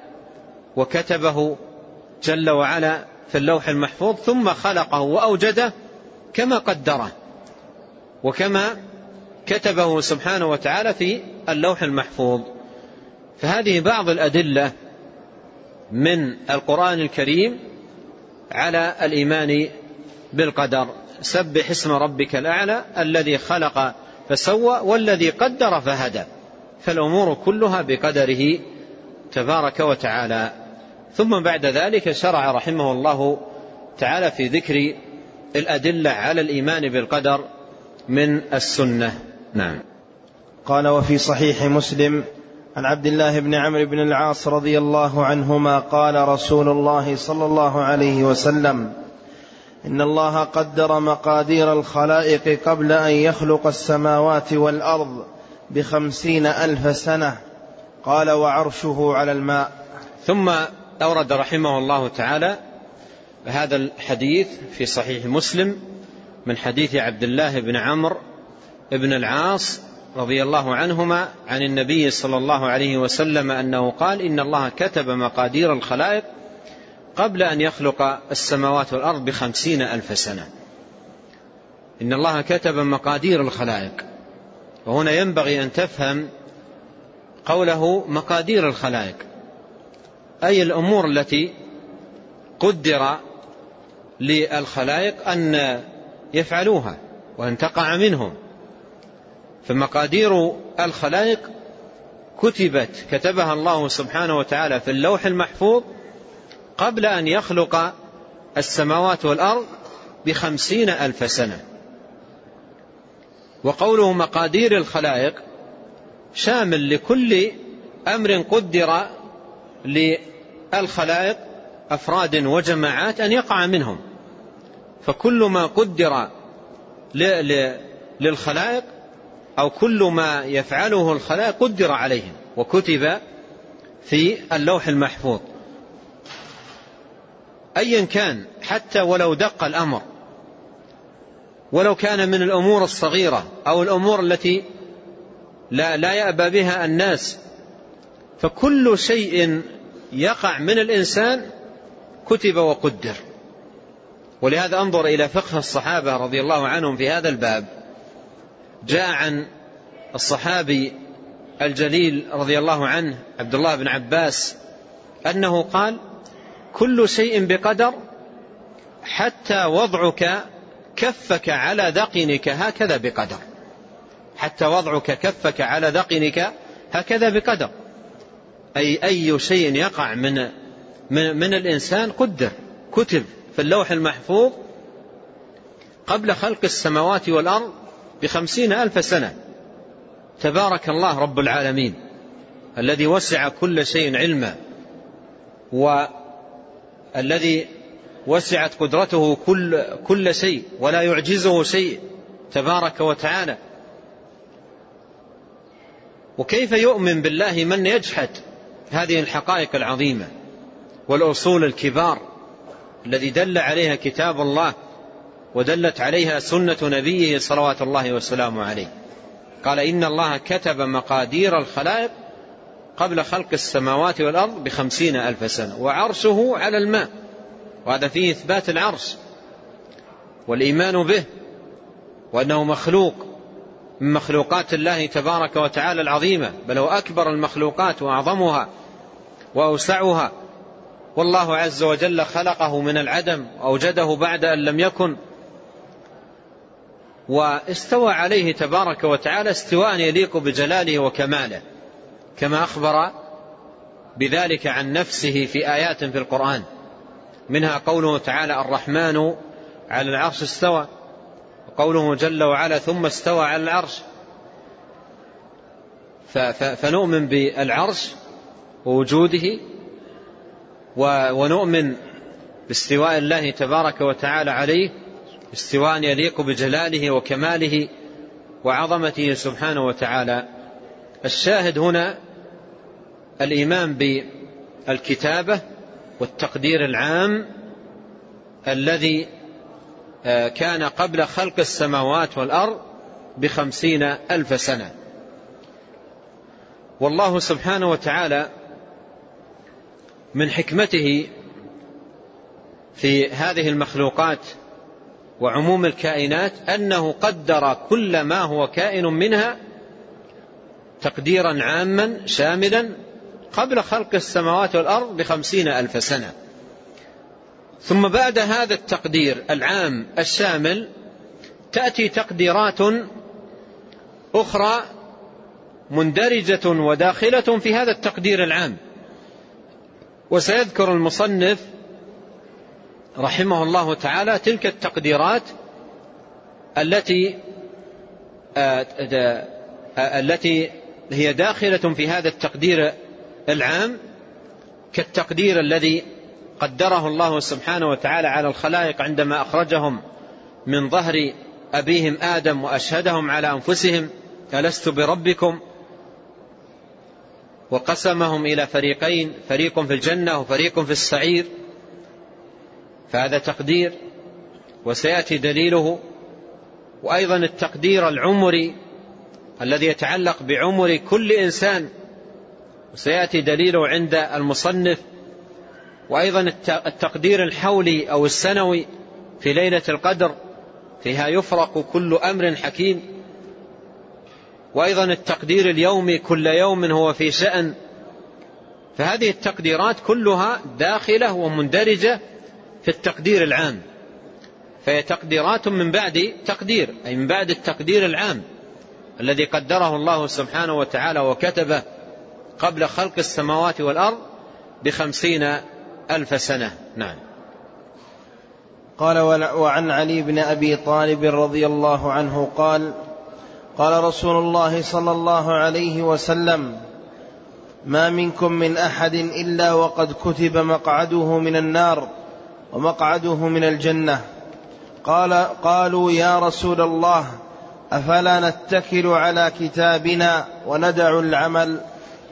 [0.76, 1.56] وكتبه
[2.22, 5.72] جل وعلا في اللوح المحفوظ ثم خلقه وأوجده
[6.34, 7.12] كما قدره
[8.24, 8.64] وكما
[9.46, 12.40] كتبه سبحانه وتعالى في اللوح المحفوظ.
[13.38, 14.72] فهذه بعض الأدلة
[15.92, 17.58] من القرآن الكريم
[18.52, 19.68] على الإيمان
[20.32, 20.86] بالقدر.
[21.20, 23.94] سبح اسم ربك الأعلى الذي خلق
[24.28, 26.22] فسوى والذي قدر فهدى.
[26.80, 28.58] فالأمور كلها بقدره
[29.32, 30.52] تبارك وتعالى.
[31.14, 33.38] ثم بعد ذلك شرع رحمه الله
[33.98, 34.94] تعالى في ذكر
[35.56, 37.44] الأدلة على الإيمان بالقدر
[38.08, 39.18] من السنة.
[39.54, 39.78] نعم.
[40.66, 42.24] قال وفي صحيح مسلم
[42.76, 47.80] عن عبد الله بن عمرو بن العاص رضي الله عنهما قال رسول الله صلى الله
[47.80, 48.92] عليه وسلم
[49.86, 55.24] إن الله قدر مقادير الخلائق قبل أن يخلق السماوات والأرض
[55.70, 57.36] بخمسين ألف سنة.
[58.04, 59.86] قال وعرشه على الماء.
[60.26, 60.50] ثم
[61.02, 62.58] أورد رحمه الله تعالى
[63.46, 65.76] هذا الحديث في صحيح مسلم
[66.46, 68.16] من حديث عبد الله بن عمرو
[68.92, 69.80] بن العاص
[70.16, 75.72] رضي الله عنهما عن النبي صلى الله عليه وسلم أنه قال إن الله كتب مقادير
[75.72, 76.24] الخلائق
[77.18, 80.48] قبل أن يخلق السماوات والأرض بخمسين ألف سنة.
[82.02, 83.92] إن الله كتب مقادير الخلائق.
[84.86, 86.28] وهنا ينبغي أن تفهم
[87.44, 89.16] قوله مقادير الخلائق.
[90.44, 91.54] أي الأمور التي
[92.60, 93.16] قدر
[94.20, 95.80] للخلائق أن
[96.34, 96.96] يفعلوها
[97.38, 98.34] وأن تقع منهم.
[99.68, 101.40] فمقادير الخلائق
[102.42, 105.82] كتبت كتبها الله سبحانه وتعالى في اللوح المحفوظ
[106.78, 107.94] قبل أن يخلق
[108.56, 109.66] السماوات والأرض
[110.26, 111.64] بخمسين ألف سنة.
[113.64, 115.34] وقوله مقادير الخلائق
[116.34, 117.50] شامل لكل
[118.08, 119.08] أمر قدر
[119.84, 121.36] للخلائق
[121.90, 123.98] أفراد وجماعات أن يقع منهم.
[125.06, 126.28] فكل ما قدر
[128.20, 128.84] للخلائق
[129.58, 133.18] أو كل ما يفعله الخلائق قدر عليهم وكتب
[134.02, 135.40] في اللوح المحفوظ.
[137.76, 140.02] أيا كان حتى ولو دق الأمر.
[141.72, 144.64] ولو كان من الأمور الصغيرة أو الأمور التي
[145.70, 147.38] لا, لا يأبى بها الناس.
[148.40, 149.62] فكل شيء
[150.12, 151.50] يقع من الإنسان
[152.26, 153.14] كتب وقدر.
[154.42, 157.64] ولهذا أنظر إلى فقه الصحابة رضي الله عنهم في هذا الباب.
[158.86, 159.46] جاء عن
[160.14, 160.92] الصحابي
[161.62, 164.56] الجليل رضي الله عنه عبد الله بن عباس
[165.26, 165.96] أنه قال
[166.78, 167.94] كل شيء بقدر
[169.02, 170.44] حتى وضعك
[170.96, 173.38] كفك على ذقنك هكذا بقدر.
[174.36, 176.52] حتى وضعك كفك على ذقنك
[176.92, 177.70] هكذا بقدر.
[178.76, 180.34] أي أي شيء يقع من
[181.10, 182.50] من, من الإنسان قدر
[182.92, 183.24] كتب
[183.56, 184.52] في اللوح المحفوظ
[186.06, 187.72] قبل خلق السماوات والأرض
[188.22, 189.34] بخمسين ألف سنة.
[190.40, 191.94] تبارك الله رب العالمين
[192.78, 194.56] الذي وسع كل شيء علما
[197.16, 197.66] الذي
[198.26, 202.00] وسعت قدرته كل, كل شيء ولا يعجزه شيء
[202.52, 203.56] تبارك وتعالى.
[206.38, 208.28] وكيف يؤمن بالله من يجحد
[208.90, 210.28] هذه الحقائق العظيمة
[211.08, 212.18] والأصول الكبار
[213.06, 214.74] الذي دل عليها كتاب الله
[215.54, 218.92] ودلت عليها سنة نبيه صلوات الله وسلامه عليه؟
[219.64, 222.10] قال إن الله كتب مقادير الخلائق
[222.98, 227.08] قبل خلق السماوات والأرض بخمسين ألف سنة وعرشه على الماء
[227.86, 229.16] وهذا فيه إثبات العرش
[230.48, 231.24] والإيمان به
[232.32, 233.14] وأنه مخلوق
[234.00, 238.68] من مخلوقات الله تبارك وتعالى العظيمة بل هو أكبر المخلوقات وأعظمها
[239.54, 240.32] وأوسعها.
[241.16, 245.16] والله عز وجل خلقه من العدم وأوجده بعد أن لم يكن
[247.28, 251.62] واستوى عليه تبارك وتعالى استواء يليق بجلاله وكماله.
[252.38, 253.12] كما أخبر
[254.16, 256.62] بذلك عن نفسه في آيات في القرآن
[257.48, 259.34] منها قوله تعالى الرحمن
[259.90, 260.88] على العرش استوى
[261.68, 264.02] وقوله جل وعلا ثم استوى على العرش.
[266.76, 268.12] فنؤمن بالعرش
[268.84, 269.60] ووجوده
[271.32, 271.96] ونؤمن
[272.68, 274.90] باستواء الله تبارك وتعالى عليه
[275.52, 277.88] استواء يليق بجلاله وكماله
[278.64, 280.48] وعظمته سبحانه وتعالى.
[281.24, 282.18] الشاهد هنا
[283.40, 285.60] الإيمان بالكتابة
[286.20, 287.46] والتقدير العام
[288.68, 289.28] الذي
[290.24, 292.80] آه، كان قبل خلق السماوات والأرض
[293.38, 294.94] بخمسين ألف سنة.
[297.00, 298.48] والله سبحانه وتعالى
[300.34, 301.28] من حكمته
[302.94, 304.46] في هذه المخلوقات
[305.40, 309.56] وعموم الكائنات أنه قدر كل ما هو كائن منها
[311.00, 312.88] تقديرا عاما شاملا
[313.52, 316.32] قبل خلق السماوات والأرض بخمسين ألف سنة.
[317.80, 320.88] ثم بعد هذا التقدير العام الشامل
[321.72, 322.78] تأتي تقديرات
[324.34, 324.82] أخرى
[325.90, 328.76] مندرجة وداخلة في هذا التقدير العام.
[330.30, 331.58] وسيذكر المصنف
[333.18, 335.42] رحمه الله تعالى تلك التقديرات
[336.78, 337.38] التي
[338.56, 338.86] آه،
[339.98, 340.70] آه، التي
[341.12, 342.92] هي داخلة في هذا التقدير
[343.48, 343.98] العام
[344.92, 346.02] كالتقدير الذي
[346.60, 350.00] قدره الله سبحانه وتعالى على الخلائق عندما أخرجهم
[350.66, 351.32] من ظهر
[351.74, 354.10] أبيهم آدم وأشهدهم على أنفسهم
[354.54, 355.60] ألست بربكم؟
[357.70, 361.44] وقسمهم إلى فريقين فريق في الجنة وفريق في السعير.
[363.12, 363.92] فهذا تقدير
[364.84, 365.98] وسيأتي دليله.
[367.02, 368.74] وأيضا التقدير العمري
[369.62, 371.88] الذي يتعلق بعمر كل إنسان
[372.92, 374.98] وسيأتي دليله عند المصنف
[376.10, 378.86] وأيضا التقدير الحولي أو السنوي
[379.40, 380.34] في ليلة القدر
[381.02, 383.02] فيها يفرق كل أمر حكيم.
[384.74, 387.74] وأيضا التقدير اليومي كل يوم هو في شأن.
[388.98, 392.20] فهذه التقديرات كلها داخلة ومندرجة
[392.82, 393.82] في التقدير العام.
[394.86, 398.42] فهي تقديرات من بعد تقدير أي من بعد التقدير العام
[399.20, 401.82] الذي قدره الله سبحانه وتعالى وكتبه.
[402.58, 404.18] قبل خلق السماوات والأرض
[404.84, 405.56] بخمسين
[406.10, 406.74] ألف سنة.
[406.96, 407.16] نعم.
[408.98, 409.18] قال
[409.54, 412.92] وعن علي بن أبي طالب رضي الله عنه قال
[413.78, 416.80] قال رسول الله صلى الله عليه وسلم
[417.86, 422.08] ما منكم من أحد إلا وقد كتب مقعده من النار
[422.72, 424.20] ومقعده من الجنة.
[425.04, 427.26] قال قالوا يا رسول الله
[427.92, 431.80] أفلا نتكل على كتابنا وندع العمل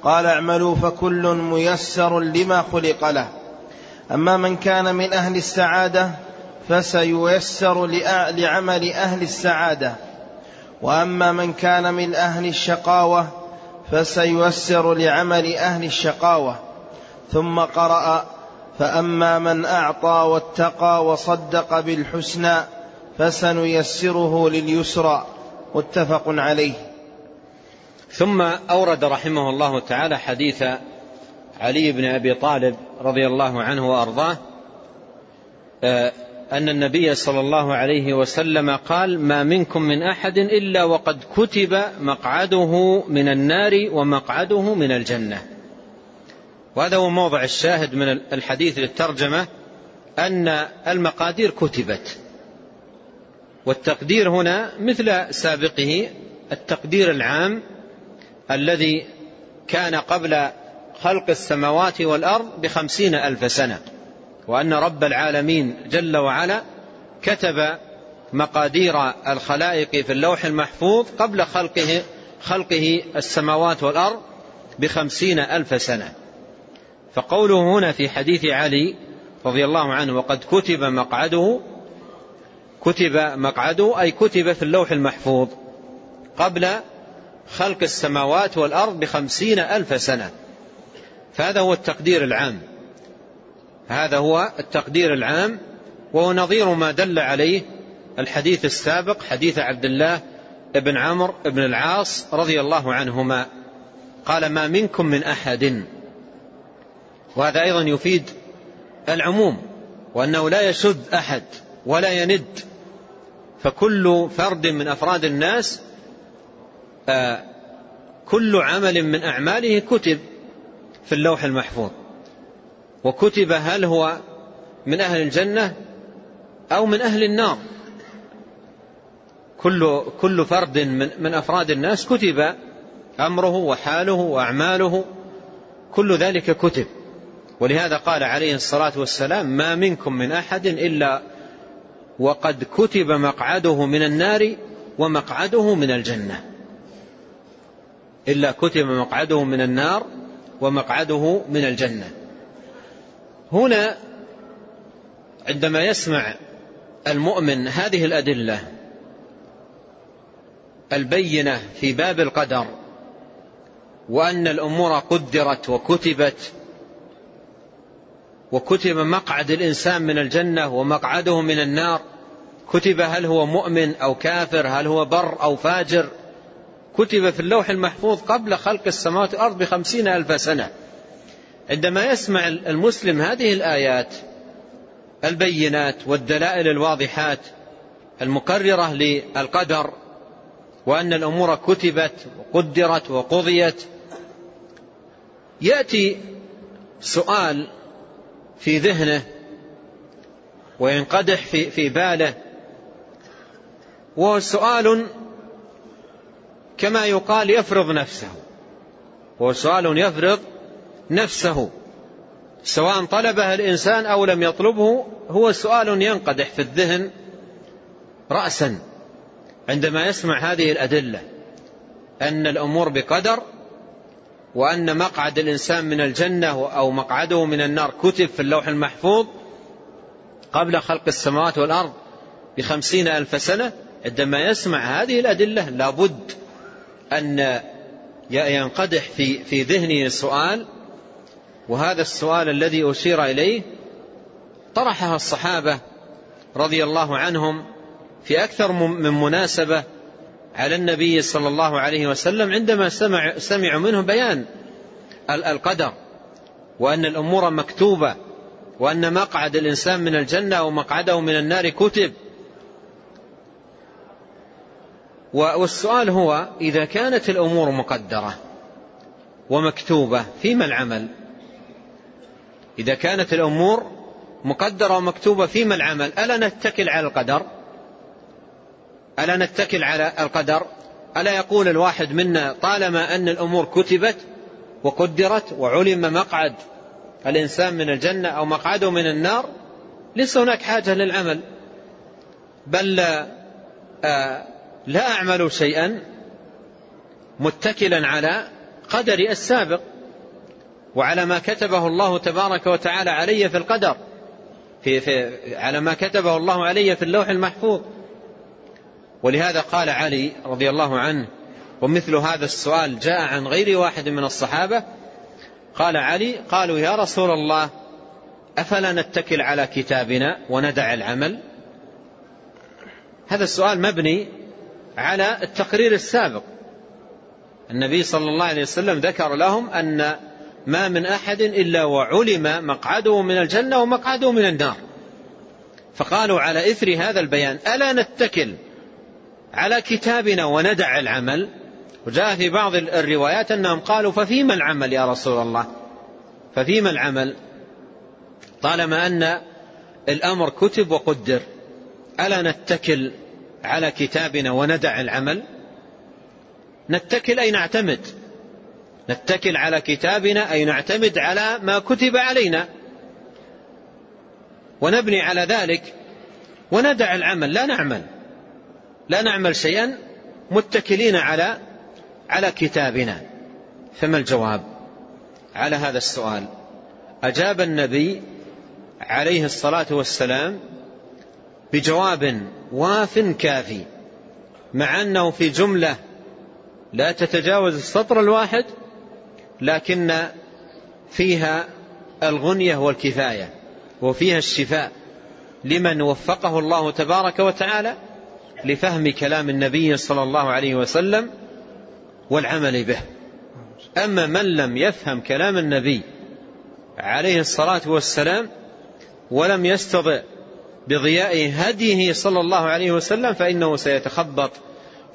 [0.06, 3.28] قال اعملوا فكل ميسر لما خلق له.
[4.12, 6.10] أما من كان من أهل السعادة
[6.68, 7.86] فسييسر
[8.30, 9.92] لعمل أهل السعادة.
[10.82, 13.26] وأما من كان من أهل الشقاوة
[13.92, 16.56] فسييسر لعمل أهل الشقاوة.
[17.32, 18.24] ثم قرأ
[18.78, 22.56] فأما من أعطى واتقى وصدق بالحسنى
[23.18, 25.26] فسنيسره لليسرى.
[25.74, 26.74] متفق عليه.
[28.16, 28.40] ثم
[28.70, 30.64] أورد رحمه الله تعالى حديث
[31.60, 34.36] علي بن أبي طالب رضي الله عنه وأرضاه
[35.84, 36.12] آه،
[36.52, 43.02] أن النبي صلى الله عليه وسلم قال ما منكم من أحد إلا وقد كتب مقعده
[43.08, 45.42] من النار ومقعده من الجنة.
[46.76, 49.46] وهذا هو موضع الشاهد من الحديث للترجمة
[50.18, 50.48] أن
[50.86, 52.18] المقادير كتبت.
[53.66, 56.08] والتقدير هنا مثل سابقه
[56.52, 57.62] التقدير العام
[58.50, 59.06] الذي
[59.68, 60.48] كان قبل
[61.02, 63.80] خلق السماوات والأرض بخمسين ألف سنة
[64.48, 66.62] وأن رب العالمين جل وعلا
[67.22, 67.78] كتب
[68.32, 68.94] مقادير
[69.28, 72.02] الخلائق في اللوح المحفوظ قبل خلقه
[72.42, 74.20] خلقه السماوات والأرض
[74.78, 76.12] بخمسين ألف سنة.
[77.14, 78.94] فقوله هنا في حديث علي
[79.46, 81.60] رضي الله عنه وقد كتب مقعده
[82.84, 85.48] كتب مقعده أي كتب في اللوح المحفوظ
[86.38, 86.68] قبل
[87.48, 90.30] خلق السماوات والأرض بخمسين ألف سنة.
[91.34, 92.58] فهذا هو التقدير العام.
[93.88, 95.58] هذا هو التقدير العام
[96.12, 97.62] وهو نظير ما دل عليه
[98.18, 100.20] الحديث السابق حديث عبد الله
[100.74, 103.46] بن عمرو بن العاص رضي الله عنهما.
[104.26, 105.84] قال ما منكم من أحد.
[107.36, 108.30] وهذا أيضا يفيد
[109.08, 109.62] العموم
[110.14, 111.42] وأنه لا يشذ أحد
[111.86, 112.60] ولا يند.
[113.62, 115.80] فكل فرد من أفراد الناس
[118.26, 120.18] كل عمل من أعماله كتب
[121.04, 121.90] في اللوح المحفوظ.
[123.04, 124.16] وكتب هل هو
[124.86, 125.74] من أهل الجنة
[126.72, 127.58] أو من أهل النار.
[129.58, 132.54] كل كل فرد من من أفراد الناس كتب
[133.20, 135.04] أمره وحاله وأعماله
[135.92, 136.86] كل ذلك كتب.
[137.60, 141.22] ولهذا قال عليه الصلاة والسلام ما منكم من أحد إلا
[142.18, 144.56] وقد كتب مقعده من النار
[144.98, 146.55] ومقعده من الجنة.
[148.28, 150.06] إلا كتب مقعده من النار
[150.60, 152.10] ومقعده من الجنة.
[153.52, 153.96] هنا
[155.48, 156.34] عندما يسمع
[157.06, 158.60] المؤمن هذه الأدلة
[160.92, 162.66] البينة في باب القدر
[164.08, 166.52] وأن الأمور قدرت وكتبت
[168.52, 172.00] وكتب مقعد الإنسان من الجنة ومقعده من النار
[172.72, 176.08] كتب هل هو مؤمن أو كافر هل هو بر أو فاجر
[176.98, 180.70] كتب في اللوح المحفوظ قبل خلق السماوات والأرض بخمسين ألف سنة.
[181.70, 184.14] عندما يسمع المسلم هذه الآيات
[185.24, 187.38] البينات والدلائل الواضحات
[188.22, 189.92] المقررة للقدر
[190.86, 193.84] وأن الأمور كتبت وقدرت وقضيت
[195.60, 196.16] يأتي
[197.00, 197.68] سؤال
[198.58, 199.22] في ذهنه
[200.80, 202.34] وينقدح في, باله
[204.16, 205.06] وهو سؤال
[206.78, 208.28] كما يقال يفرض نفسه.
[209.42, 210.38] هو سؤال يفرض
[211.10, 211.70] نفسه.
[212.64, 217.10] سواء طلبه الإنسان أو لم يطلبه هو سؤال ينقدح في الذهن
[218.30, 218.78] رأسا.
[219.68, 221.20] عندما يسمع هذه الأدلة
[222.22, 223.42] أن الأمور بقدر
[224.54, 229.26] وأن مقعد الإنسان من الجنة أو مقعده من النار كتب في اللوح المحفوظ
[230.52, 231.92] قبل خلق السماوات والأرض
[232.58, 233.72] بخمسين ألف سنة
[234.04, 236.32] عندما يسمع هذه الأدلة لابد
[237.12, 237.60] أن
[238.30, 240.66] ينقدح في, في ذهنه سؤال
[241.68, 243.62] وهذا السؤال الذي أشير إليه
[244.74, 245.78] طرحها الصحابة
[246.56, 247.64] رضي الله عنهم
[248.24, 249.84] في أكثر من مناسبة
[250.54, 254.44] على النبي صلى الله عليه وسلم عندما سمع سمعوا منه بيان
[255.30, 255.92] القدر
[256.80, 258.16] وأن الأمور مكتوبة
[258.80, 262.12] وأن مقعد الإنسان من الجنة ومقعده من النار كتب.
[265.34, 268.34] والسؤال هو إذا كانت الأمور مقدرة
[269.50, 271.08] ومكتوبة فيما العمل؟
[272.78, 273.86] إذا كانت الأمور
[274.44, 277.42] مقدرة ومكتوبة فيما العمل؟ ألا نتكل على القدر؟
[279.18, 280.66] ألا نتكل على القدر؟
[281.16, 284.16] ألا يقول الواحد منا طالما أن الأمور كتبت
[284.84, 286.54] وقدرت وعلم مقعد
[287.26, 289.48] الإنسان من الجنة أو مقعده من النار
[290.16, 291.40] ليس هناك حاجة للعمل.
[292.66, 293.00] بل
[294.04, 294.55] آه
[294.86, 296.02] لا أعمل شيئا
[297.40, 298.48] متكلا على
[298.88, 299.80] قدري السابق
[300.94, 303.96] وعلى ما كتبه الله تبارك وتعالى علي في القدر
[304.82, 307.80] في في على ما كتبه الله علي في اللوح المحفوظ.
[309.22, 311.28] ولهذا قال علي رضي الله عنه
[311.82, 314.84] ومثل هذا السؤال جاء عن غير واحد من الصحابة.
[315.74, 317.70] قال علي قالوا يا رسول الله
[318.58, 321.40] أفلا نتكل على كتابنا وندع العمل؟
[323.28, 324.28] هذا السؤال مبني
[324.96, 326.42] على التقرير السابق.
[327.70, 330.16] النبي صلى الله عليه وسلم ذكر لهم أن
[330.66, 334.76] ما من أحد إلا وعلم مقعده من الجنة ومقعده من النار.
[335.94, 338.54] فقالوا على إثر هذا البيان ألا نتكل
[339.54, 341.48] على كتابنا وندع العمل؟
[342.06, 345.66] وجاء في بعض الروايات أنهم قالوا ففيما العمل يا رسول الله؟
[346.54, 347.36] ففيما العمل؟
[348.62, 349.40] طالما أن
[350.08, 351.40] الأمر كتب وقدر
[352.20, 353.12] ألا نتكل
[353.66, 355.42] على كتابنا وندع العمل
[356.90, 358.00] نتكل أي نعتمد.
[359.10, 362.68] نتكل على كتابنا أي نعتمد على ما كتب علينا.
[364.80, 365.94] ونبني على ذلك.
[366.72, 367.52] وندع العمل.
[367.52, 368.02] لا نعمل.
[369.08, 369.98] لا نعمل شيئا
[370.50, 371.58] متكلين على
[372.28, 373.20] على كتابنا.
[374.00, 374.62] فما الجواب؟
[375.54, 376.46] على هذا السؤال.
[377.22, 378.22] أجاب النبي
[379.00, 380.60] عليه الصلاة والسلام
[381.72, 382.42] بجواب
[382.72, 383.84] واف كافي
[384.74, 385.96] مع أنه في جملة
[386.92, 388.64] لا تتجاوز السطر الواحد
[389.60, 390.12] لكن
[391.10, 391.68] فيها
[392.22, 393.50] الغنية والكفاية
[394.02, 394.92] وفيها الشفاء
[395.64, 397.94] لمن وفقه الله تبارك وتعالى
[398.64, 401.30] لفهم كلام النبي صلى الله عليه وسلم
[402.30, 402.98] والعمل به.
[404.04, 406.00] أما من لم يفهم كلام النبي
[406.98, 408.48] عليه الصلاة والسلام
[409.30, 410.20] ولم يستطع
[410.88, 414.50] بضياء هديه صلى الله عليه وسلم فإنه سيتخبط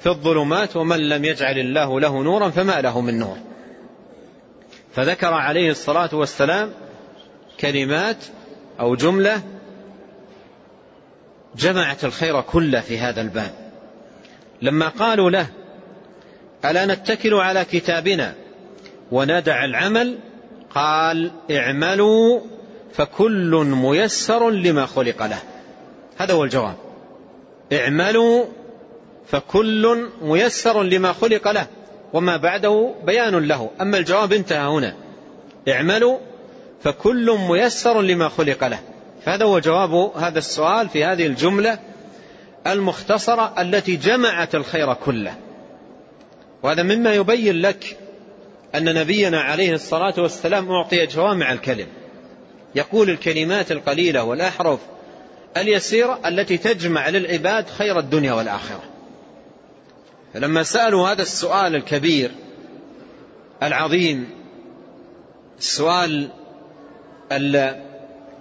[0.00, 3.36] في الظلمات ومن لم يجعل الله له نورا فما له من نور.
[4.94, 6.72] فذكر عليه الصلاة والسلام
[7.60, 8.16] كلمات
[8.80, 9.42] أو جملة
[11.56, 13.52] جمعت الخير كله في هذا الباب.
[14.62, 15.46] لما قالوا له
[16.64, 18.34] ألا نتكل على كتابنا
[19.10, 20.18] وندع العمل؟
[20.74, 22.40] قال اعملوا
[22.92, 25.51] فكل ميسر لما خلق له.
[26.16, 26.74] هذا هو الجواب.
[27.72, 28.44] اعملوا
[29.26, 31.66] فكل ميسر لما خلق له
[32.12, 33.70] وما بعده بيان له.
[33.80, 34.94] أما الجواب انتهى هنا.
[35.68, 36.18] اعملوا
[36.82, 38.78] فكل ميسر لما خلق له.
[39.24, 41.78] فهذا هو جواب هذا السؤال في هذه الجملة
[42.66, 45.34] المختصرة التي جمعت الخير كله.
[46.62, 47.96] وهذا مما يبين لك
[48.74, 51.86] أن نبينا عليه الصلاة والسلام أعطي جوامع الكلم.
[52.74, 54.78] يقول الكلمات القليلة والأحرف
[55.56, 58.82] اليسيرة التي تجمع للعباد خير الدنيا والآخرة.
[60.34, 62.30] فلما سألوا هذا السؤال الكبير
[63.62, 64.30] العظيم
[65.58, 66.28] السؤال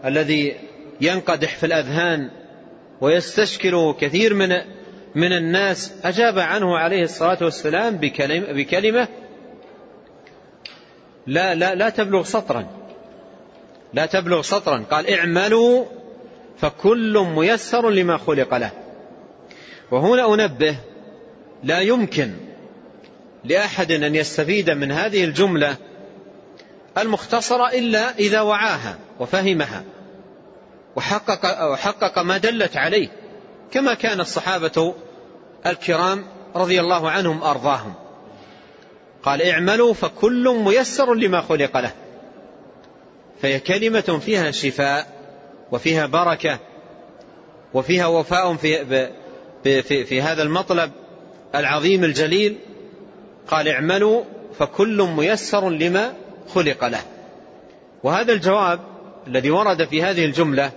[0.06, 0.56] الذي
[1.02, 2.30] ينقدح في الأذهان
[3.02, 4.50] ويستشكل كثير من
[5.16, 9.08] من الناس أجاب عنه عليه الصلاة والسلام بكلمة, بكلمة
[11.28, 12.68] لا لا لا تبلغ سطرا.
[13.94, 14.84] لا تبلغ سطرا.
[14.92, 15.86] قال اعملوا
[16.62, 18.72] فكل ميسر لما خلق له.
[19.92, 20.76] وهنا أنبه
[21.64, 22.34] لا يمكن
[23.44, 25.76] لأحد أن يستفيد من هذه الجملة
[26.98, 29.84] المختصرة إلا إذا وعاها وفهمها
[30.96, 33.10] وحقق, وحقق ما دلت عليه
[33.72, 34.96] كما كان الصحابة
[35.66, 37.94] الكرام رضي الله عنهم أرضاهم.
[39.24, 41.92] قال اعملوا فكل ميسر لما خلق له.
[43.42, 45.21] فهي كلمة فيها شفاء
[45.72, 46.60] وفيها بركة
[47.74, 48.86] وفيها وفاء في,
[49.64, 50.92] في, في, هذا المطلب
[51.56, 52.58] العظيم الجليل.
[53.48, 54.24] قال اعملوا
[54.60, 56.14] فكل ميسر لما
[56.48, 57.02] خلق له.
[58.04, 58.80] وهذا الجواب
[59.28, 60.72] الذي ورد في هذه الجملة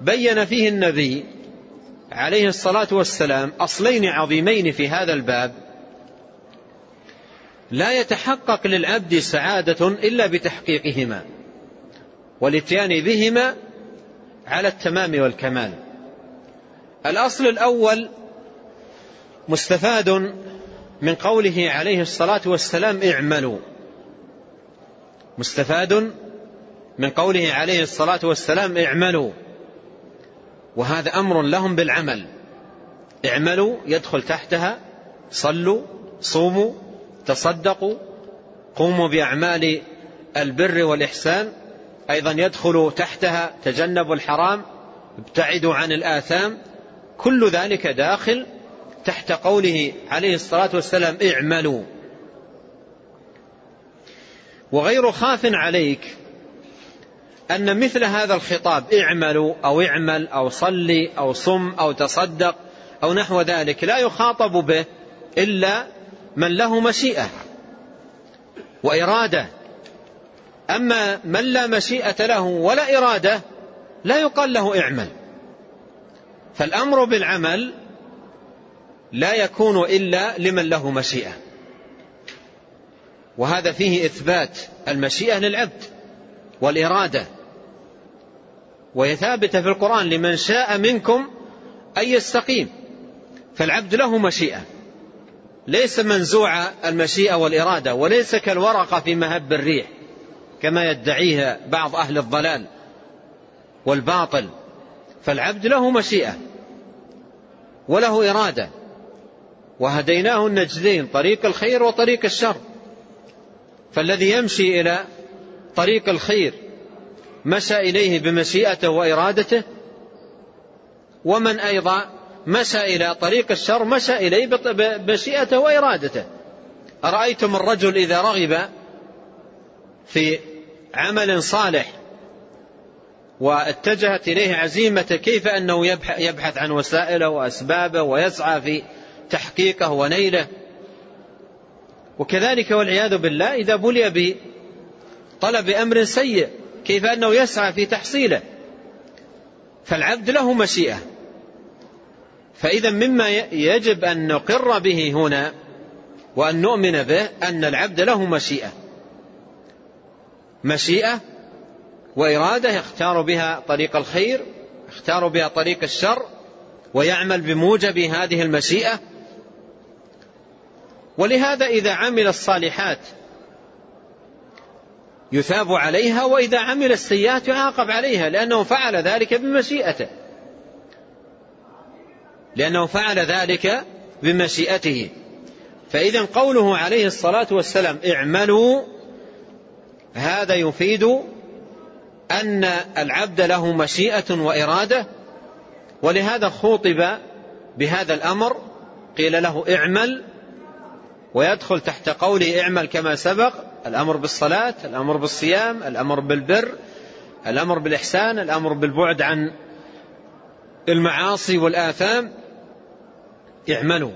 [0.00, 1.24] بين فيه النبي
[2.12, 5.52] عليه الصلاة والسلام أصلين عظيمين في هذا الباب.
[7.70, 11.37] لا يتحقق للعبد سعادة إلا بتحقيقهما.
[12.40, 13.54] والاتيان بهما
[14.46, 15.72] على التمام والكمال.
[17.06, 18.08] الأصل الأول
[19.48, 20.08] مستفاد
[21.02, 23.58] من قوله عليه الصلاة والسلام اعملوا.
[25.38, 26.12] مستفاد
[26.98, 29.30] من قوله عليه الصلاة والسلام اعملوا.
[30.76, 32.26] وهذا أمر لهم بالعمل.
[33.26, 34.78] اعملوا يدخل تحتها
[35.30, 35.82] صلوا
[36.20, 36.72] صوموا
[37.26, 37.94] تصدقوا
[38.76, 39.82] قوموا بأعمال
[40.36, 41.52] البر والإحسان.
[42.10, 44.62] أيضا يدخل تحتها تجنبوا الحرام
[45.18, 46.58] ابتعدوا عن الآثام.
[47.18, 48.46] كل ذلك داخل
[49.04, 51.82] تحت قوله عليه الصلاة والسلام اعملوا.
[54.72, 56.16] وغير خاف عليك
[57.50, 62.54] أن مثل هذا الخطاب اعملوا أو اعمل أو صلي أو صم أو تصدق
[63.02, 64.84] أو نحو ذلك لا يخاطب به
[65.38, 65.86] إلا
[66.36, 67.28] من له مشيئة
[68.82, 69.46] وإرادة.
[70.70, 73.40] أما من لا مشيئة له ولا إرادة
[74.04, 75.08] لا يقال له اعمل.
[76.54, 77.74] فالأمر بالعمل
[79.12, 81.32] لا يكون إلا لمن له مشيئة.
[83.38, 84.58] وهذا فيه إثبات
[84.88, 85.84] المشيئة للعبد
[86.60, 87.26] والإرادة.
[88.94, 91.28] وهي ثابتة في القرآن لمن شاء منكم
[91.98, 92.68] أن يستقيم.
[93.54, 94.60] فالعبد له مشيئة.
[95.66, 99.97] ليس منزوع المشيئة والإرادة وليس كالورقة في مهب الريح.
[100.62, 102.64] كما يدعيه بعض أهل الضلال
[103.86, 104.48] والباطل
[105.22, 106.36] فالعبد له مشيئة
[107.88, 108.68] وله إرادة
[109.80, 112.56] وهديناه النجدين طريق الخير وطريق الشر.
[113.92, 115.04] فالذي يمشي إلى
[115.76, 116.54] طريق الخير
[117.44, 119.62] مشى إليه بمشيئته وإرادته
[121.24, 122.10] ومن أيضا
[122.46, 124.46] مشى إلى طريق الشر مشى إليه
[124.96, 126.24] بمشيئته وإرادته.
[127.04, 128.58] أرأيتم الرجل إذا رغب
[130.08, 130.38] في
[130.94, 131.92] عمل صالح
[133.40, 135.86] واتجهت إليه عزيمته كيف أنه
[136.18, 138.82] يبحث عن وسائله وأسبابه ويسعى في
[139.30, 140.46] تحقيقه ونيله.
[142.18, 144.34] وكذلك والعياذ بالله إذا بلي
[145.40, 146.48] بطلب أمر سيء
[146.84, 148.42] كيف أنه يسعى في تحصيله.
[149.84, 150.98] فالعبد له مشيئة.
[152.54, 155.52] فإذا مما يجب أن نقر به هنا
[156.36, 158.72] وأن نؤمن به أن العبد له مشيئة.
[160.64, 161.20] مشيئة
[162.16, 164.40] وإرادة يختار بها طريق الخير
[164.88, 166.22] يختار بها طريق الشر
[166.94, 169.00] ويعمل بموجب هذه المشيئة.
[171.18, 172.98] ولهذا إذا عمل الصالحات
[175.32, 180.08] يثاب عليها وإذا عمل السيئات يعاقب عليها لأنه فعل ذلك بمشيئته.
[182.56, 183.84] لأنه فعل ذلك
[184.22, 185.10] بمشيئته.
[185.90, 188.97] فإذا قوله عليه الصلاة والسلام اعملوا
[190.14, 191.02] هذا يفيد
[192.30, 192.64] أن
[192.98, 195.06] العبد له مشيئة وإرادة
[196.02, 197.18] ولهذا خوطب
[197.78, 198.56] بهذا الأمر
[199.18, 200.24] قيل له اعمل
[201.34, 203.52] ويدخل تحت قوله اعمل كما سبق
[203.86, 206.72] الأمر بالصلاة الأمر بالصيام الأمر بالبر
[207.46, 209.52] الأمر بالإحسان الأمر بالبعد عن
[210.88, 212.32] المعاصي والآثام.
[213.70, 214.12] اعملوا.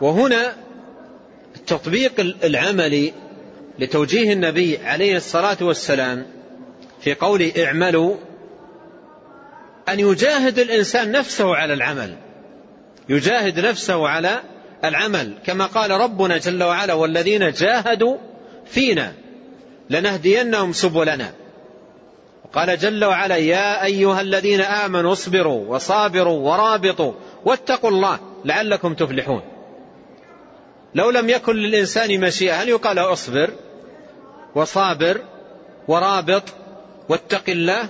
[0.00, 0.56] وهنا
[1.56, 3.12] التطبيق العملي
[3.78, 6.26] لتوجيه النبي عليه الصلاة والسلام
[7.00, 8.16] في قول اعملوا
[9.88, 12.16] أن يجاهد الإنسان نفسه على العمل
[13.08, 14.40] يجاهد نفسه على
[14.84, 15.34] العمل.
[15.46, 18.16] كما قال ربنا جل وعلا والذين جاهدوا
[18.66, 19.12] فينا
[19.90, 21.32] لنهدينهم سبلنا
[22.52, 27.12] قال جل وعلا يا أيها الذين آمنوا اصبروا وصابروا ورابطوا
[27.44, 29.42] واتقوا الله لعلكم تفلحون
[30.94, 33.50] لو لم يكن للإنسان مشيئة هل يقال اصبر
[34.54, 35.20] وصابر
[35.88, 36.42] ورابط
[37.08, 37.88] واتق الله؟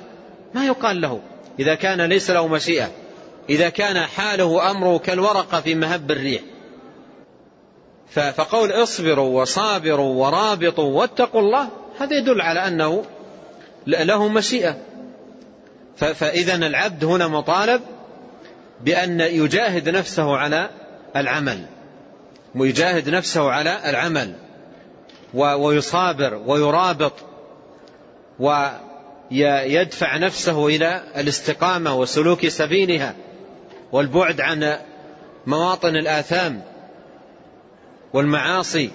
[0.54, 1.20] ما يقال له.
[1.58, 2.90] إذا كان ليس له مشيئة
[3.50, 6.42] إذا كان حاله أمره كالورقة في مهب الريح.
[8.10, 13.04] فقول اصبروا وصابروا ورابطوا واتقوا الله هذا يدل على أنه
[13.86, 14.76] له مشيئة.
[15.96, 17.82] فإذا العبد هنا مطالب
[18.80, 20.70] بأن يجاهد نفسه على
[21.16, 21.66] العمل.
[22.54, 24.34] ويجاهد نفسه على العمل
[25.34, 27.12] ويصابر ويرابط
[28.38, 33.14] ويدفع نفسه إلى الاستقامة وسلوك سبيلها
[33.92, 34.78] والبعد عن
[35.46, 36.62] مواطن الآثام
[38.12, 38.90] والمعاصي.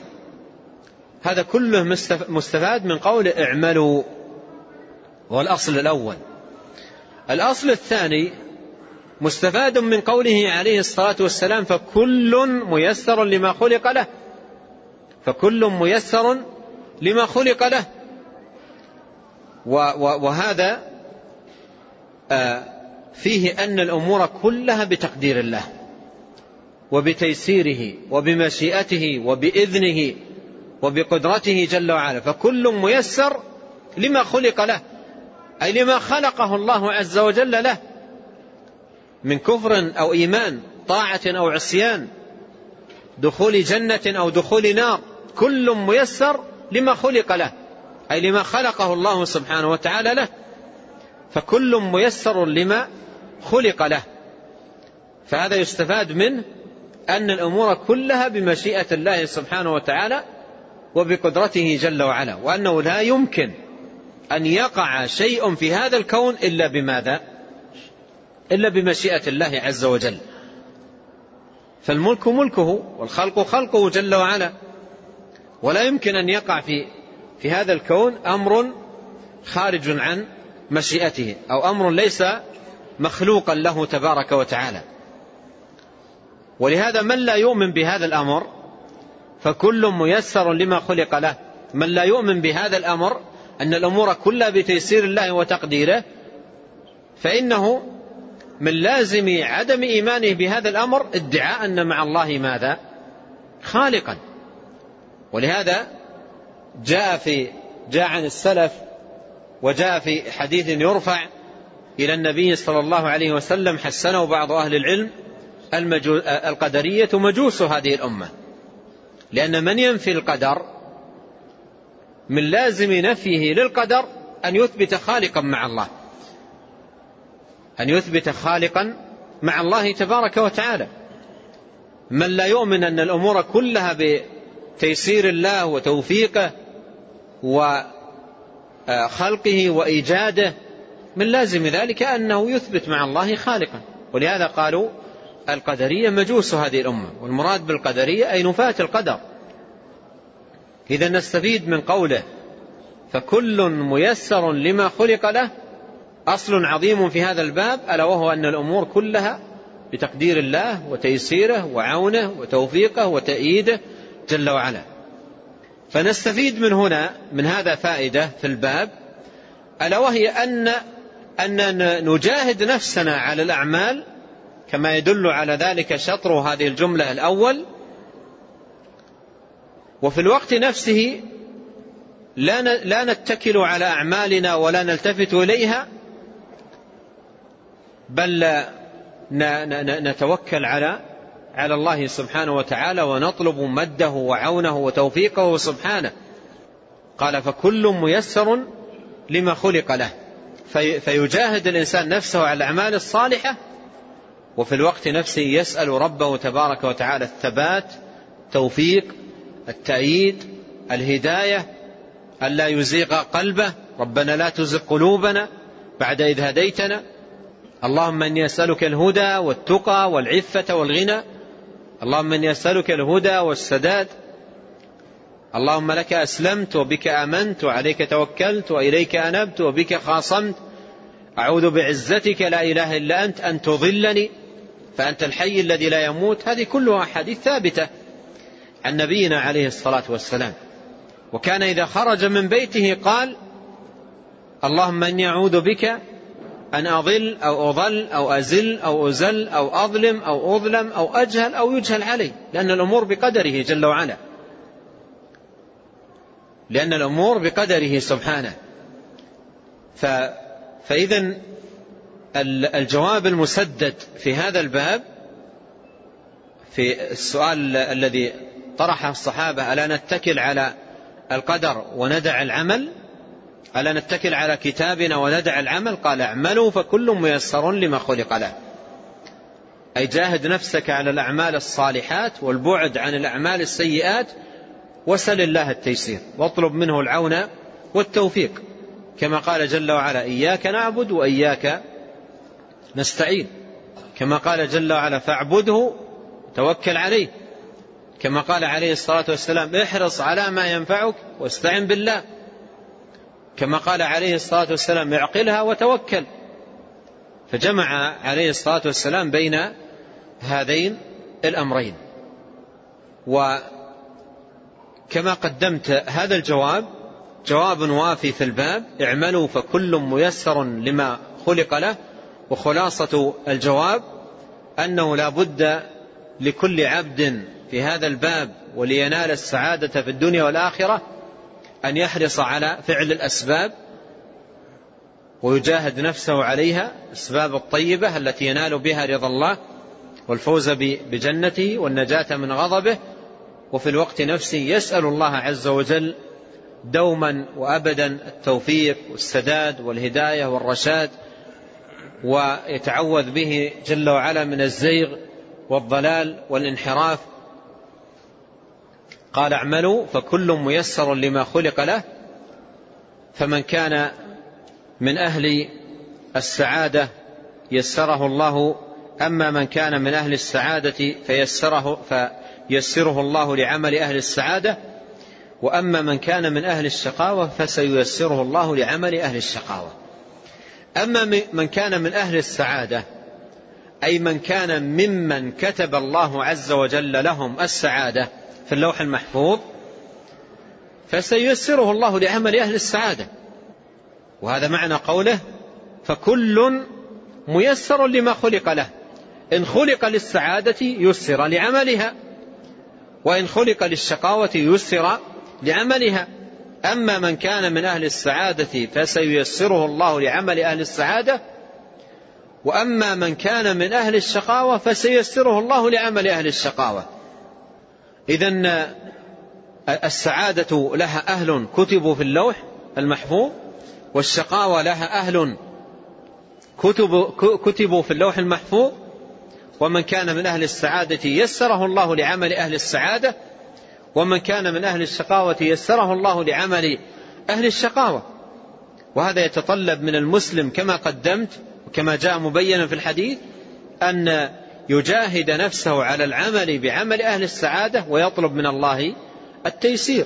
[1.23, 1.83] هذا كله
[2.29, 4.03] مستفاد من قول اعملوا
[5.31, 6.15] هو الأصل الأول.
[7.29, 8.31] الأصل الثاني
[9.21, 14.07] مستفاد من قوله عليه الصلاة والسلام فكل ميسر لما خلق له.
[15.25, 16.37] فكل ميسر
[17.01, 17.85] لما خلق له.
[19.65, 20.81] وهذا
[22.31, 22.63] آه،
[23.13, 25.63] فيه أن الأمور كلها بتقدير الله
[26.91, 30.15] وبتيسيره وبمشيئته وبإذنه
[30.81, 32.19] وبقدرته جل وعلا.
[32.19, 33.41] فكل ميسر
[33.97, 34.81] لما خلق له
[35.61, 37.77] أي لما خلقه الله عز وجل له.
[39.23, 42.07] من كفر أو إيمان طاعة أو عصيان
[43.17, 44.99] دخول جنة أو دخول نار
[45.35, 47.51] كل ميسر لما خلق له
[48.11, 50.27] أي لما خلقه الله سبحانه وتعالى له.
[51.31, 52.87] فكل ميسر لما
[53.41, 54.01] خلق له.
[55.27, 56.43] فهذا يستفاد منه
[57.09, 60.23] أن الأمور كلها بمشيئة الله سبحانه وتعالى
[60.95, 63.51] وبقدرته جل وعلا وأنه لا يمكن
[64.31, 67.21] أن يقع شيء في هذا الكون إلا بماذا؟
[68.51, 70.17] إلا بمشيئة الله عز وجل.
[71.81, 74.53] فالملك ملكه والخلق خلقه جل وعلا.
[75.63, 76.85] ولا يمكن أن يقع في
[77.39, 78.65] في هذا الكون أمر
[79.45, 80.25] خارج عن
[80.71, 82.23] مشيئته أو أمر ليس
[82.99, 84.81] مخلوقا له تبارك وتعالى.
[86.59, 88.47] ولهذا من لا يؤمن بهذا الأمر
[89.41, 91.35] فكل ميسر لما خلق له.
[91.73, 93.21] من لا يؤمن بهذا الأمر
[93.61, 96.03] أن الأمور كلها بتيسير الله وتقديره
[97.17, 97.81] فإنه
[98.59, 102.79] من لازم عدم إيمانه بهذا الأمر ادعاء أن مع الله ماذا؟
[103.63, 104.17] خالقا.
[105.31, 105.87] ولهذا
[106.85, 107.47] جاء في
[107.91, 108.71] جاء عن السلف
[109.61, 111.25] وجاء في حديث يرفع
[111.99, 115.09] إلى النبي صلى الله عليه وسلم حسنه بعض أهل العلم
[116.27, 118.29] القدرية مجوس هذه الأمة.
[119.31, 120.61] لأن من ينفي القدر؟
[122.29, 124.05] من لازم نفيه للقدر
[124.45, 125.87] أن يثبت خالقا مع الله.
[127.79, 128.93] أن يثبت خالقا
[129.41, 130.87] مع الله تبارك وتعالى.
[132.11, 136.51] من لا يؤمن أن الأمور كلها بتيسير الله وتوفيقه
[137.43, 138.09] وخلقه
[139.69, 140.53] وإيجاده
[141.15, 143.81] من لازم ذلك أنه يثبت مع الله خالقا.
[144.13, 144.89] ولهذا قالوا
[145.49, 149.19] القدرية مجوس هذه الأمة والمراد بالقدرية أي نفاة القدر.
[150.91, 152.23] إذا نستفيد من قوله
[153.11, 155.49] فكل ميسر لما خلق له
[156.27, 159.39] أصل عظيم في هذا الباب ألا وهو أن الأمور كلها
[159.93, 163.79] بتقدير الله وتيسيره وعونه وتوفيقه وتأييده
[164.29, 164.81] جل وعلا.
[165.89, 168.89] فنستفيد من هنا من هذا فائدة في الباب
[169.81, 170.71] ألا وهي أن
[171.39, 174.03] أن نجاهد نفسنا على الأعمال
[174.71, 177.65] كما يدل على ذلك شطر هذه الجملة الأول
[180.01, 181.21] وفي الوقت نفسه
[182.35, 185.87] لا لا نتكل على أعمالنا ولا نلتفت إليها
[188.09, 188.63] بل
[189.31, 190.99] نتوكل على
[191.55, 196.11] على الله سبحانه وتعالى ونطلب مده وعونه وتوفيقه سبحانه.
[197.17, 198.59] قال فكل ميسر
[199.29, 200.09] لما خلق له.
[200.99, 203.55] فيجاهد الإنسان نفسه على الأعمال الصالحة
[204.57, 207.93] وفي الوقت نفسه يسأل ربه تبارك وتعالى الثبات
[208.51, 209.05] توفيق
[209.69, 210.43] التأييد
[210.91, 211.65] الهداية
[212.43, 215.47] ألا يزيغ قلبه ربنا لا تزغ قلوبنا
[215.99, 217.03] بعد إذ هديتنا.
[217.83, 221.21] اللهم إني أسألك الهدى والتقى والعفة والغنى.
[222.03, 224.07] اللهم إني أسألك الهدى والسداد.
[225.55, 230.55] اللهم لك أسلمت وبك آمنت وعليك توكلت وإليك أنبت وبك خاصمت.
[231.39, 234.29] أعوذ بعزتك لا إله إلا أنت أن تضلني.
[234.97, 236.47] فأنت الحي الذي لا يموت.
[236.47, 237.87] هذه كلها أحاديث ثابتة
[238.85, 240.53] عن نبينا عليه الصلاة والسلام.
[241.33, 243.35] وكان إذا خرج من بيته قال
[244.63, 245.97] اللهم إني أعوذ بك
[246.73, 251.71] أن أضل أو أضل أو أزل أو أزل أو أظلم أو أظلم أو أجهل أو
[251.71, 252.31] يجهل علي.
[252.53, 254.17] لأن الأمور بقدره جل وعلا.
[256.69, 258.53] لأن الأمور بقدره سبحانه.
[259.95, 260.05] ف
[260.87, 261.33] فإذا
[262.75, 265.01] الجواب المسدد في هذا الباب
[266.71, 268.33] في السؤال الذي
[268.77, 270.73] طرحه الصحابة ألا نتكل على
[271.31, 272.89] القدر وندع العمل؟
[273.75, 278.53] ألا نتكل على كتابنا وندع العمل؟ قال اعملوا فكل ميسر لما خلق له.
[279.97, 284.27] أي جاهد نفسك على الأعمال الصالحات والبعد عن الأعمال السيئات
[285.07, 287.35] وسل الله التيسير واطلب منه العون
[287.93, 288.61] والتوفيق.
[289.19, 291.81] كما قال جل وعلا إياك نعبد وإياك
[292.95, 293.47] نستعين.
[294.17, 295.93] كما قال جل وعلا فاعبده
[296.55, 297.27] توكل عليه.
[298.19, 302.23] كما قال عليه الصلاة والسلام احرص على ما ينفعك واستعن بالله.
[303.57, 306.23] كما قال عليه الصلاة والسلام اعقلها وتوكل.
[307.51, 309.59] فجمع عليه الصلاة والسلام بين
[310.39, 310.97] هذين
[311.45, 311.93] الأمرين.
[313.27, 313.63] وكما
[315.43, 316.85] قدمت هذا الجواب
[317.45, 321.95] جواب وافي في الباب اعملوا فكل ميسر لما خلق له.
[322.49, 324.03] وخلاصة الجواب
[324.79, 325.83] أنه لا بد
[326.39, 331.01] لكل عبد في هذا الباب ولينال السعادة في الدنيا والآخرة
[331.85, 333.71] أن يحرص على فعل الأسباب
[335.43, 339.57] ويجاهد نفسه عليها الأسباب الطيبة التي ينال بها رضا الله
[340.27, 340.69] والفوز
[341.11, 342.97] بجنته والنجاة من غضبه
[343.71, 346.15] وفي الوقت نفسه يسأل الله عز وجل
[346.83, 351.09] دوما وأبدا التوفيق والسداد والهداية والرشاد
[352.23, 355.15] ويتعوذ به جل وعلا من الزيغ
[355.69, 357.19] والضلال والانحراف
[359.37, 362.03] قال اعملوا فكل ميسر لما خلق له
[363.33, 364.11] فمن كان
[365.01, 365.67] من أهل
[366.35, 367.07] السعادة
[367.71, 368.75] يسره الله
[369.21, 372.01] أما من كان من أهل السعادة فيسره,
[372.69, 374.77] فيسره الله لعمل أهل السعادة
[375.61, 379.91] وأما من كان من أهل الشقاوة فسييسره الله لعمل أهل الشقاوة.
[381.03, 383.03] أما من كان من أهل السعادة
[384.03, 388.29] أي من كان ممن كتب الله عز وجل لهم السعادة
[388.67, 389.59] في اللوح المحفوظ
[391.11, 393.27] فسييسره الله لعمل أهل السعادة.
[394.41, 395.39] وهذا معنى قوله
[396.05, 396.81] فكل
[397.47, 398.89] ميسر لما خلق له.
[399.53, 402.13] إن خلق للسعادة يسر لعملها
[403.25, 405.19] وإن خلق للشقاوة يسر
[405.63, 406.27] لعملها.
[406.85, 411.41] أما من كان من أهل السعادة فسييسره الله لعمل أهل السعادة
[412.65, 417.16] وأما من كان من أهل الشقاوة فسييسره الله لعمل أهل الشقاوة.
[418.29, 418.47] إذا
[419.89, 422.63] السعادة لها أهل كتبوا في اللوح
[422.97, 423.51] المحفوظ
[424.13, 425.57] والشقاوة لها أهل
[426.79, 428.91] كتبوا, كتبوا في اللوح المحفوظ
[429.79, 433.35] ومن كان من أهل السعادة يسره الله لعمل أهل السعادة
[434.15, 436.99] ومن كان من أهل الشقاوة يسره الله لعمل
[437.49, 438.23] أهل الشقاوة
[439.15, 441.49] وهذا يتطلب من المسلم كما قدمت
[441.87, 443.37] وكما جاء مبينا في الحديث
[444.03, 444.49] أن
[444.89, 449.15] يجاهد نفسه على العمل بعمل أهل السعادة ويطلب من الله
[449.65, 450.25] التيسير.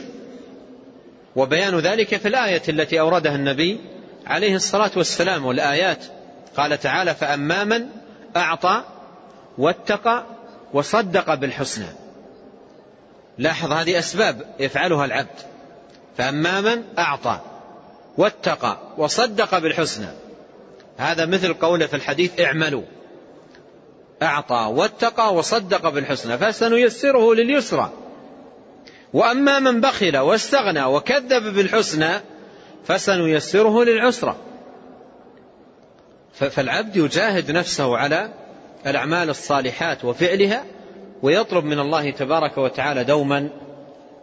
[1.35, 3.79] وبيان ذلك في الآية التي أوردها النبي
[4.27, 6.05] عليه الصلاة والسلام والآيات.
[6.57, 7.85] قال تعالى فأما من
[8.35, 8.83] أعطى
[9.57, 10.25] واتقى
[10.73, 11.87] وصدق بالحسنى.
[13.37, 15.39] لاحظ هذه أسباب يفعلها العبد.
[16.17, 17.39] فأما من أعطى
[18.17, 20.07] واتقى وصدق بالحسنى.
[20.97, 22.83] هذا مثل قوله في الحديث اعملوا.
[24.21, 27.91] أعطى واتقى وصدق بالحسنى فسنيسره لليسرى.
[29.13, 32.11] وأما من بخل واستغنى وكذب بالحسنى
[32.85, 34.35] فسنيسره للعسرى.
[36.33, 38.33] فالعبد يجاهد نفسه على
[38.87, 40.63] الأعمال الصالحات وفعلها
[41.21, 43.49] ويطلب من الله تبارك وتعالى دوما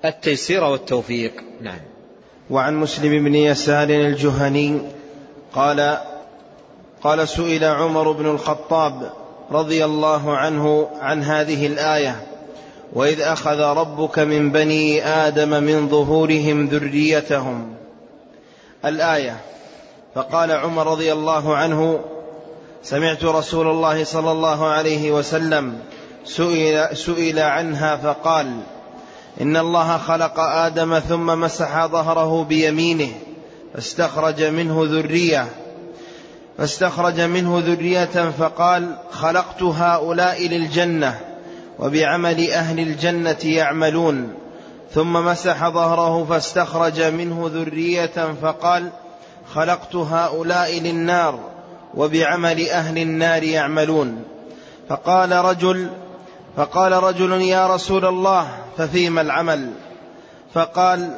[0.04, 1.32] التيسير والتوفيق.
[1.60, 1.80] نعم.
[2.50, 4.80] وعن مسلم بن يسار الجهني
[5.52, 5.98] قال
[7.02, 9.12] قال سئل عمر بن الخطاب
[9.52, 12.20] رضي الله عنه عن هذه الآية
[12.92, 17.74] واذ اخذ ربك من بني آدم من ظهورهم ذريتهم.
[18.84, 19.36] الآية
[20.14, 22.00] فقال عمر رضي الله عنه
[22.82, 25.78] سمعت رسول الله صلى الله عليه وسلم
[26.24, 28.60] سئل, سئل عنها فقال
[29.40, 33.08] إن الله خلق آدم ثم مسح ظهره بيمينه
[33.74, 35.46] فاستخرج منه ذرية.
[36.58, 41.20] فاستخرج منه ذرية فقال خلقت هؤلاء للجنة
[41.78, 44.34] وبعمل أهل الجنة يعملون.
[44.94, 48.90] ثم مسح ظهره فاستخرج منه ذرية فقال
[49.54, 51.38] خلقت هؤلاء للنار
[51.94, 54.24] وبعمل أهل النار يعملون.
[54.88, 55.88] فقال رجل
[56.56, 58.48] فقال رجل يا رسول الله
[58.78, 59.70] ففيما العمل؟
[60.54, 61.10] فقال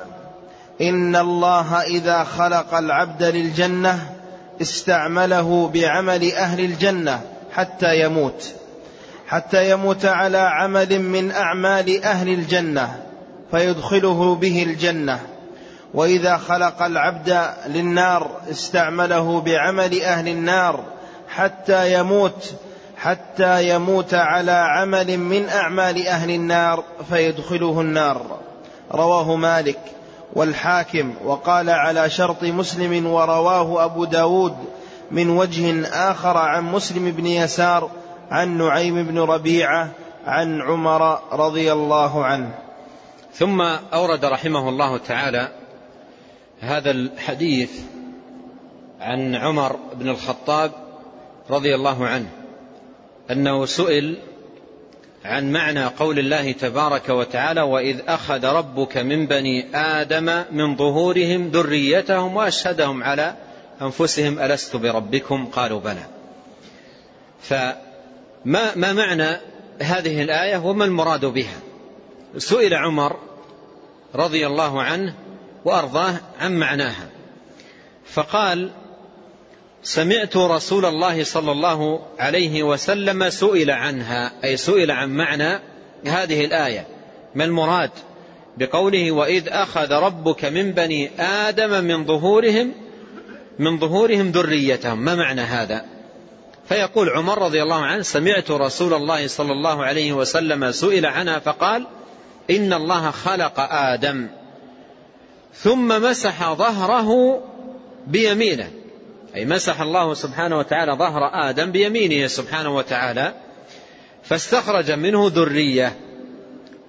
[0.80, 4.20] إن الله إذا خلق العبد للجنة
[4.61, 7.20] استعمله بعمل أهل الجنة
[7.52, 8.54] حتى يموت
[9.30, 13.02] حتى يموت على عمل من أعمال أهل الجنة
[13.50, 15.20] فيدخله به الجنة.
[15.94, 20.84] وإذا خلق العبد للنار استعمله بعمل أهل النار
[21.28, 22.52] حتى يموت
[22.96, 28.38] حتى يموت على عمل من أعمال أهل النار فيدخله النار.
[28.92, 29.80] رواه مالك.
[30.35, 34.57] والحاكم وقال على شرط مسلم ورواه أبو داود
[35.11, 37.91] من وجه آخر عن مسلم بن يسار
[38.31, 39.91] عن نعيم بن ربيعة
[40.26, 42.55] عن عمر رضي الله عنه.
[43.35, 43.61] ثم
[43.95, 45.49] أورد رحمه الله تعالى
[46.61, 47.81] هذا الحديث
[49.01, 50.72] عن عمر بن الخطاب
[51.51, 52.28] رضي الله عنه
[53.31, 54.18] أنه سئل
[55.25, 62.37] عن معنى قول الله تبارك وتعالى وإذ أخذ ربك من بني آدم من ظهورهم ذريتهم
[62.37, 63.35] وأشهدهم على
[63.83, 66.07] أنفسهم ألست بربكم؟ قالوا بلى.
[67.43, 67.77] فما
[68.77, 69.37] ما معنى
[69.83, 71.59] هذه الآية وما المراد بها؟
[72.39, 73.16] سئل عمر
[74.14, 75.14] رضي الله عنه
[75.64, 77.09] وأرضاه عن معناها.
[78.05, 78.71] فقال
[79.83, 85.61] سمعت رسول الله صلى الله عليه وسلم سئل عنها أي سئل عن معنى
[86.07, 86.87] هذه الآية.
[87.35, 87.91] ما المراد؟
[88.57, 92.72] بقوله وإذ أخذ ربك من بني آدم من ظهورهم
[93.59, 94.99] من ظهورهم ذريتهم.
[94.99, 95.85] ما معنى هذا؟
[96.68, 101.87] فيقول عمر رضي الله عنه سمعت رسول الله صلى الله عليه وسلم سئل عنها فقال
[102.51, 104.28] إن الله خلق آدم
[105.55, 107.41] ثم مسح ظهره
[108.07, 108.80] بيمينه.
[109.35, 113.35] أي مسح الله سبحانه وتعالى ظهر آدم بيمينه سبحانه وتعالى
[114.22, 115.97] فاستخرج منه ذرية.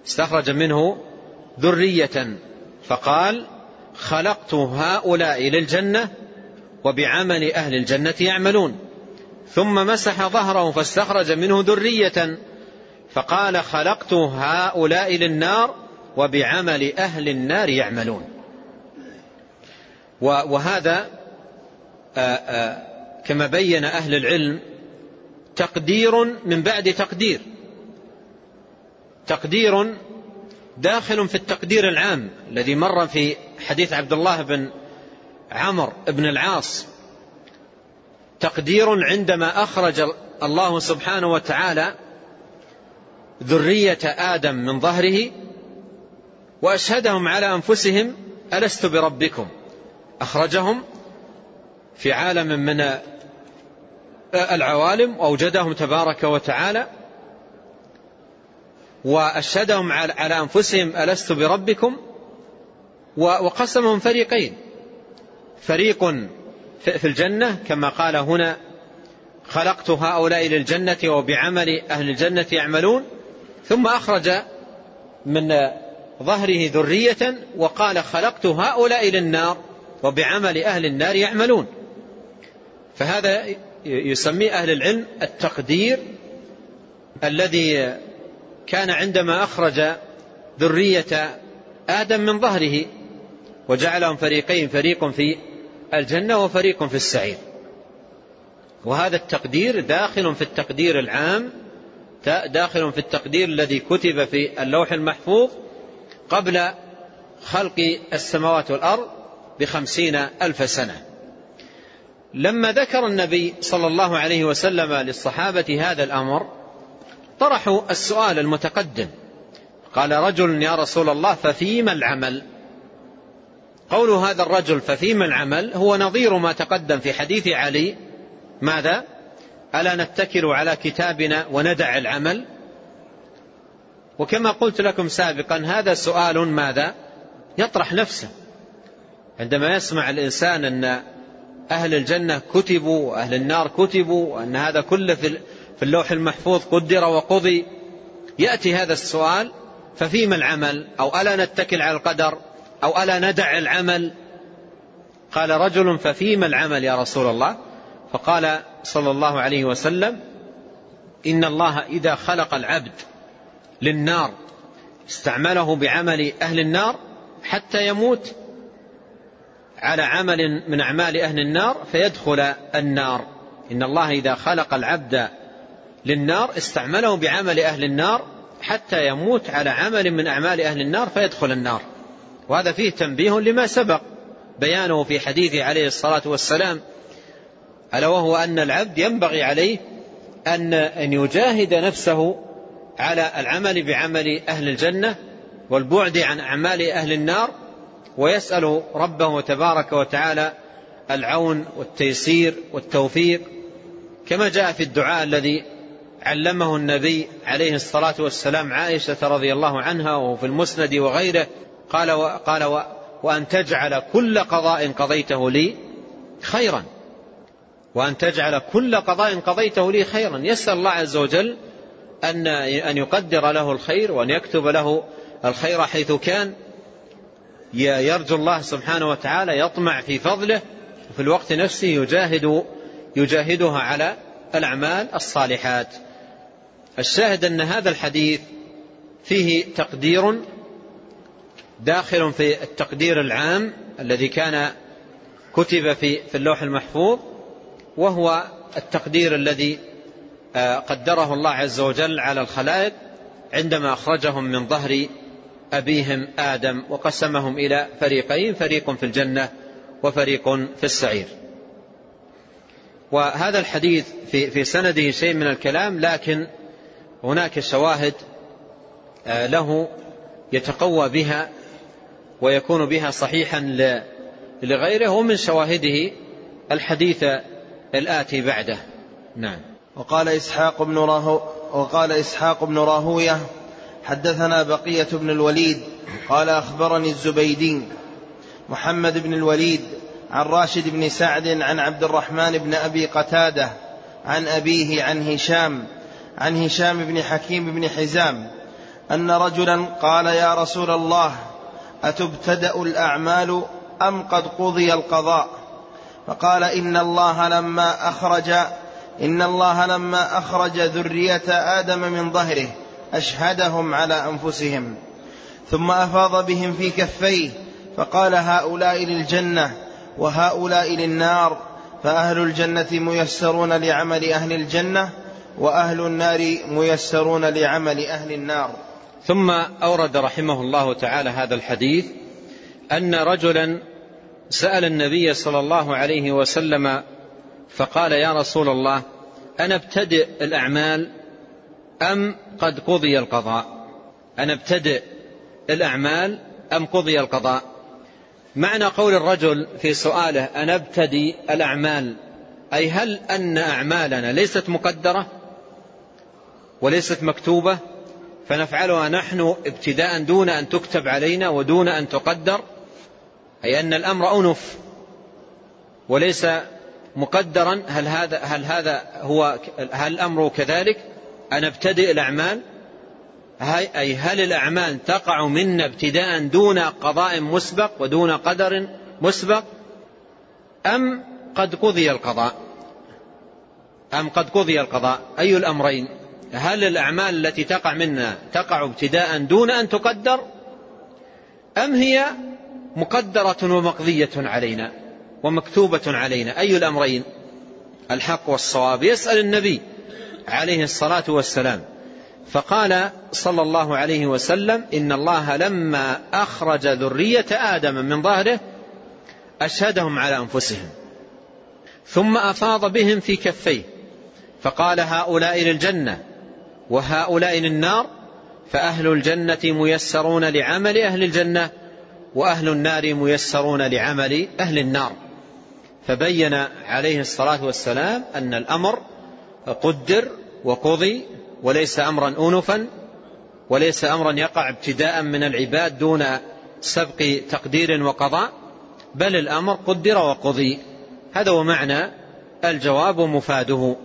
[0.07, 0.97] استخرج منه
[1.59, 2.37] ذرية.
[2.87, 3.45] فقال
[3.95, 6.09] خلقت هؤلاء للجنة
[6.83, 8.79] وبعمل أهل الجنة يعملون.
[9.49, 12.37] ثم مسح ظهره فاستخرج منه ذرية.
[13.13, 15.75] فقال خلقت هؤلاء للنار
[16.17, 18.23] وبعمل أهل النار يعملون.
[20.21, 21.20] وهذا
[23.25, 24.59] كما بين أهل العلم
[25.55, 27.41] تقدير من بعد تقدير.
[29.27, 29.95] تقدير
[30.77, 33.35] داخل في التقدير العام الذي مر في
[33.67, 34.69] حديث عبد الله بن
[35.51, 36.85] عمر بن العاص.
[38.39, 40.11] تقدير عندما أخرج
[40.43, 41.95] الله سبحانه وتعالى
[43.43, 45.31] ذرية آدم من ظهره
[46.61, 48.15] وأشهدهم على أنفسهم
[48.53, 49.47] ألست بربكم؟
[50.21, 50.83] أخرجهم
[51.95, 52.83] في عالم من
[54.33, 56.87] العوالم أوجدهم تبارك وتعالى
[59.05, 61.97] وأشهدهم على أنفسهم ألست بربكم؟
[63.17, 64.57] وقسمهم فريقين.
[65.61, 66.05] فريق
[66.79, 68.57] في الجنة كما قال هنا
[69.47, 73.03] خلقت هؤلاء للجنة وبعمل أهل الجنة يعملون.
[73.65, 74.31] ثم أخرج
[75.25, 75.47] من
[76.23, 79.57] ظهره ذرية وقال خلقت هؤلاء للنار
[80.03, 81.67] وبعمل أهل النار يعملون.
[83.01, 83.45] فهذا
[83.85, 85.99] يسميه أهل العلم التقدير
[87.23, 87.97] الذي
[88.67, 89.81] كان عندما أخرج
[90.59, 91.39] ذرية
[91.89, 92.85] آدم من ظهره
[93.67, 95.37] وجعلهم فريقين فريق في
[95.93, 97.37] الجنة وفريق في السعير.
[98.85, 101.49] وهذا التقدير داخل في التقدير العام
[102.45, 105.49] داخل في التقدير الذي كتب في اللوح المحفوظ
[106.29, 106.67] قبل
[107.43, 109.07] خلق السماوات والأرض
[109.59, 111.10] بخمسين ألف سنة.
[112.33, 116.49] لما ذكر النبي صلى الله عليه وسلم للصحابة هذا الأمر
[117.39, 119.07] طرحوا السؤال المتقدم.
[119.93, 122.43] قال رجل يا رسول الله ففيما العمل؟
[123.89, 127.95] قول هذا الرجل ففيما العمل؟ هو نظير ما تقدم في حديث علي.
[128.61, 129.03] ماذا؟
[129.75, 132.45] ألا نتكل على كتابنا وندع العمل؟
[134.19, 136.95] وكما قلت لكم سابقا هذا سؤال ماذا؟
[137.57, 138.29] يطرح نفسه.
[139.39, 141.01] عندما يسمع الإنسان أن
[141.71, 147.65] أهل الجنة كتبوا وأهل النار كتبوا وأن هذا كله في اللوح المحفوظ قدر وقضي.
[148.39, 149.51] يأتي هذا السؤال
[149.97, 152.37] ففيما العمل؟ أو ألا نتكل على القدر؟
[152.83, 154.13] أو ألا ندع العمل؟
[155.31, 157.57] قال رجل ففيما العمل يا رسول الله؟
[158.13, 160.19] فقال صلى الله عليه وسلم
[161.27, 162.91] إن الله إذا خلق العبد
[163.81, 164.31] للنار
[165.09, 166.95] استعمله بعمل أهل النار
[167.43, 168.35] حتى يموت
[169.81, 172.39] على عمل من أعمال أهل النار فيدخل
[172.75, 173.25] النار.
[173.71, 175.27] إن الله إذا خلق العبد
[176.05, 178.25] للنار استعمله بعمل أهل النار
[178.61, 181.81] حتى يموت على عمل من أعمال أهل النار فيدخل النار.
[182.49, 184.01] وهذا فيه تنبيه لما سبق.
[184.59, 186.79] بيانه في حديثه عليه الصلاة والسلام
[187.93, 189.77] ألا وهو أن العبد ينبغي عليه
[190.47, 192.35] أن أن يجاهد نفسه
[192.99, 195.15] على العمل بعمل أهل الجنة
[195.69, 197.49] والبعد عن أعمال أهل النار
[198.17, 200.53] ويسأل ربه تبارك وتعالى
[201.11, 203.41] العون والتيسير والتوفيق
[204.27, 205.63] كما جاء في الدعاء الذي
[206.21, 211.47] علمه النبي عليه الصلاة والسلام عائشة رضي الله عنها وفي المسند وغيره
[211.89, 212.81] قال و قال و
[213.23, 215.75] وأن تجعل كل قضاء قضيته لي
[216.41, 216.83] خيرا.
[217.95, 220.37] وأن تجعل كل قضاء قضيته لي خيرا.
[220.37, 221.57] يسأل الله عز وجل
[222.23, 225.03] أن أن يقدر له الخير وأن يكتب له
[225.45, 226.53] الخير حيث كان.
[227.73, 230.61] يرجو الله سبحانه وتعالى يطمع في فضله
[231.09, 232.63] وفي الوقت نفسه يجاهد
[233.15, 234.15] يجاهدها على
[234.55, 235.87] الأعمال الصالحات.
[236.99, 238.41] الشاهد أن هذا الحديث
[239.23, 240.35] فيه تقدير
[241.79, 244.71] داخل في التقدير العام الذي كان
[245.53, 247.19] كتب في في اللوح المحفوظ
[247.97, 248.43] وهو
[248.77, 249.79] التقدير الذي
[250.55, 252.93] آه، قدره الله عز وجل على الخلائق
[253.53, 255.05] عندما أخرجهم من ظهر
[255.73, 259.49] أبيهم آدم وقسمهم إلى فريقين فريق في الجنة
[260.03, 261.25] وفريق في السعير.
[263.11, 266.47] وهذا الحديث في, في سنده شيء من الكلام لكن
[267.23, 268.13] هناك شواهد
[269.27, 269.87] آه، له
[270.53, 271.49] يتقوى بها
[272.41, 273.59] ويكون بها صحيحا
[274.63, 276.11] لغيره ومن شواهده
[276.71, 277.25] الحديث
[277.95, 278.77] الآتي بعده.
[279.35, 279.59] نعم.
[279.95, 281.41] وقال إسحاق بن راهو
[281.73, 283.39] وقال إسحاق بن راهوية
[284.05, 285.81] حدثنا بقية بن الوليد
[286.29, 287.81] قال أخبرني الزبيدي
[288.69, 289.81] محمد بن الوليد
[290.31, 293.69] عن راشد بن سعد عن عبد الرحمن بن أبي قتادة
[294.25, 295.83] عن أبيه عن هشام
[296.37, 298.51] عن هشام بن حكيم بن حزام
[299.11, 301.35] أن رجلا قال يا رسول الله
[302.03, 303.63] أتبتدأ الأعمال
[304.01, 305.47] أم قد قضي القضاء؟
[306.27, 308.49] فقال إن الله لما أخرج
[309.21, 312.67] إن الله لما أخرج ذرية آدم من ظهره.
[313.13, 314.95] أشهدهم على أنفسهم
[315.71, 317.49] ثم أفاض بهم في كفيه
[317.97, 319.73] فقال هؤلاء للجنة
[320.17, 321.57] وهؤلاء للنار
[322.03, 325.09] فأهل الجنة ميسرون لعمل أهل الجنة
[325.57, 328.75] وأهل النار ميسرون لعمل أهل النار.
[329.25, 329.49] ثم
[329.83, 332.05] أورد رحمه الله تعالى هذا الحديث
[332.91, 333.79] أن رجلا
[334.49, 337.03] سأل النبي صلى الله عليه وسلم
[337.69, 339.01] فقال يا رسول الله
[339.59, 341.09] أنا أبتدئ الأعمال
[342.01, 343.87] أم قد قضي القضاء؟
[344.39, 345.03] أنا ابتدئ
[345.69, 346.39] الأعمال
[346.73, 347.63] أم قضي القضاء؟
[348.55, 352.15] معنى قول الرجل في سؤاله أنا ابتدي الأعمال.
[352.73, 355.27] أي هل أن أعمالنا ليست مقدرة؟
[356.81, 357.77] وليست مكتوبة؟
[358.47, 362.61] فنفعلها نحن ابتداء دون أن تكتب علينا ودون أن تقدر؟
[363.65, 364.77] أي أن الأمر أنف.
[366.09, 366.47] وليس
[367.15, 369.59] مقدرا هل هذا هل هذا هو
[369.91, 371.10] هل الأمر كذلك؟
[371.51, 372.61] أن ابتدئ الأعمال؟
[373.95, 378.87] أي هل الأعمال تقع منا ابتداء دون قضاء مسبق ودون قدر
[379.21, 379.63] مسبق؟
[380.85, 381.23] أم
[381.55, 382.55] قد قضي القضاء؟
[384.13, 386.07] أم قد قضي القضاء؟ أي الأمرين؟
[386.53, 390.39] هل الأعمال التي تقع منا تقع ابتداء دون أن تقدر؟
[391.77, 392.25] أم هي
[392.95, 394.91] مقدرة ومقضية علينا
[395.43, 397.23] ومكتوبة علينا؟ أي الأمرين؟
[398.11, 399.03] الحق والصواب.
[399.03, 399.81] يسأل النبي.
[400.47, 401.81] عليه الصلاة والسلام.
[402.51, 408.59] فقال صلى الله عليه وسلم إن الله لما أخرج ذرية آدم من ظهره
[409.61, 410.89] أشهدهم على أنفسهم.
[412.07, 413.81] ثم أفاض بهم في كفيه.
[414.61, 416.23] فقال هؤلاء للجنة
[416.89, 418.05] وهؤلاء للنار
[418.71, 421.69] فأهل الجنة ميسرون لعمل أهل الجنة
[422.35, 425.11] وأهل النار ميسرون لعمل أهل النار.
[426.07, 426.53] فبين
[426.85, 429.01] عليه الصلاة والسلام أن الأمر
[429.67, 430.27] قدر
[430.63, 431.25] وقضي
[431.63, 432.87] وليس أمرا أنفا
[433.69, 436.25] وليس أمرا يقع ابتداء من العباد دون
[436.81, 438.51] سبق تقدير وقضاء
[439.15, 440.79] بل الأمر قدر وقضي.
[441.33, 442.11] هذا هو معنى
[442.65, 443.95] الجواب ومفاده.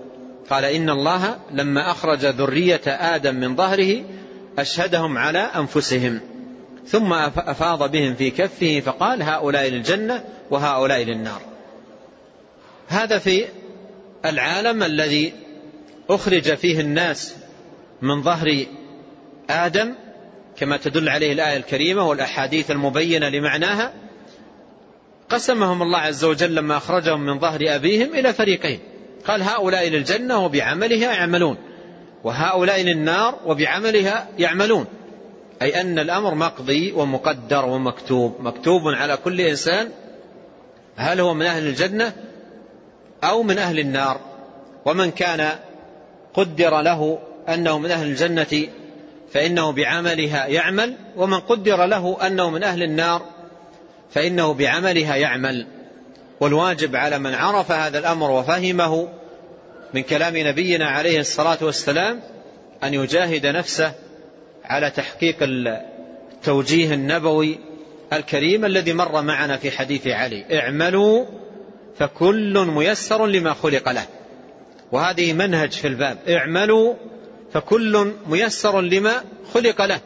[0.51, 4.05] قال إن الله لما أخرج ذرية آدم من ظهره
[4.59, 6.21] أشهدهم على أنفسهم
[6.87, 11.41] ثم أفاض بهم في كفه فقال هؤلاء للجنة وهؤلاء للنار.
[12.89, 13.45] هذا في
[14.25, 15.33] العالم الذي
[16.11, 17.37] أخرج فيه الناس
[18.03, 18.67] من ظهر
[19.51, 19.95] آدم
[20.57, 23.93] كما تدل عليه الآية الكريمة والأحاديث المبينة لمعناها
[25.29, 28.81] قسمهم الله عز وجل لما أخرجهم من ظهر أبيهم إلى فريقين.
[29.27, 31.57] قال هؤلاء للجنة وبعملها يعملون
[32.25, 34.87] وهؤلاء للنار وبعملها يعملون.
[35.63, 39.91] أي أن الأمر مقضي ومقدر ومكتوب مكتوب على كل إنسان
[40.97, 42.13] هل هو من أهل الجنة
[43.25, 44.21] أو من أهل النار.
[44.85, 45.59] ومن كان
[46.37, 47.19] قدر له
[47.49, 48.69] أنه من أهل الجنة
[49.33, 53.23] فإنه بعملها يعمل ومن قدر له أنه من أهل النار
[54.11, 55.67] فإنه بعملها يعمل.
[56.41, 59.09] والواجب على من عرف هذا الأمر وفهمه
[59.95, 62.21] من كلام نبينا عليه الصلاة والسلام
[62.85, 63.93] أن يجاهد نفسه
[64.65, 67.59] على تحقيق التوجيه النبوي
[68.13, 71.25] الكريم الذي مر معنا في حديث علي اعملوا
[71.99, 74.07] فكل ميسر لما خلق له
[74.93, 76.19] وهذه منهج في الباب.
[76.29, 76.95] اعملوا
[77.53, 79.23] فكل ميسر لما
[79.55, 80.01] خلق له.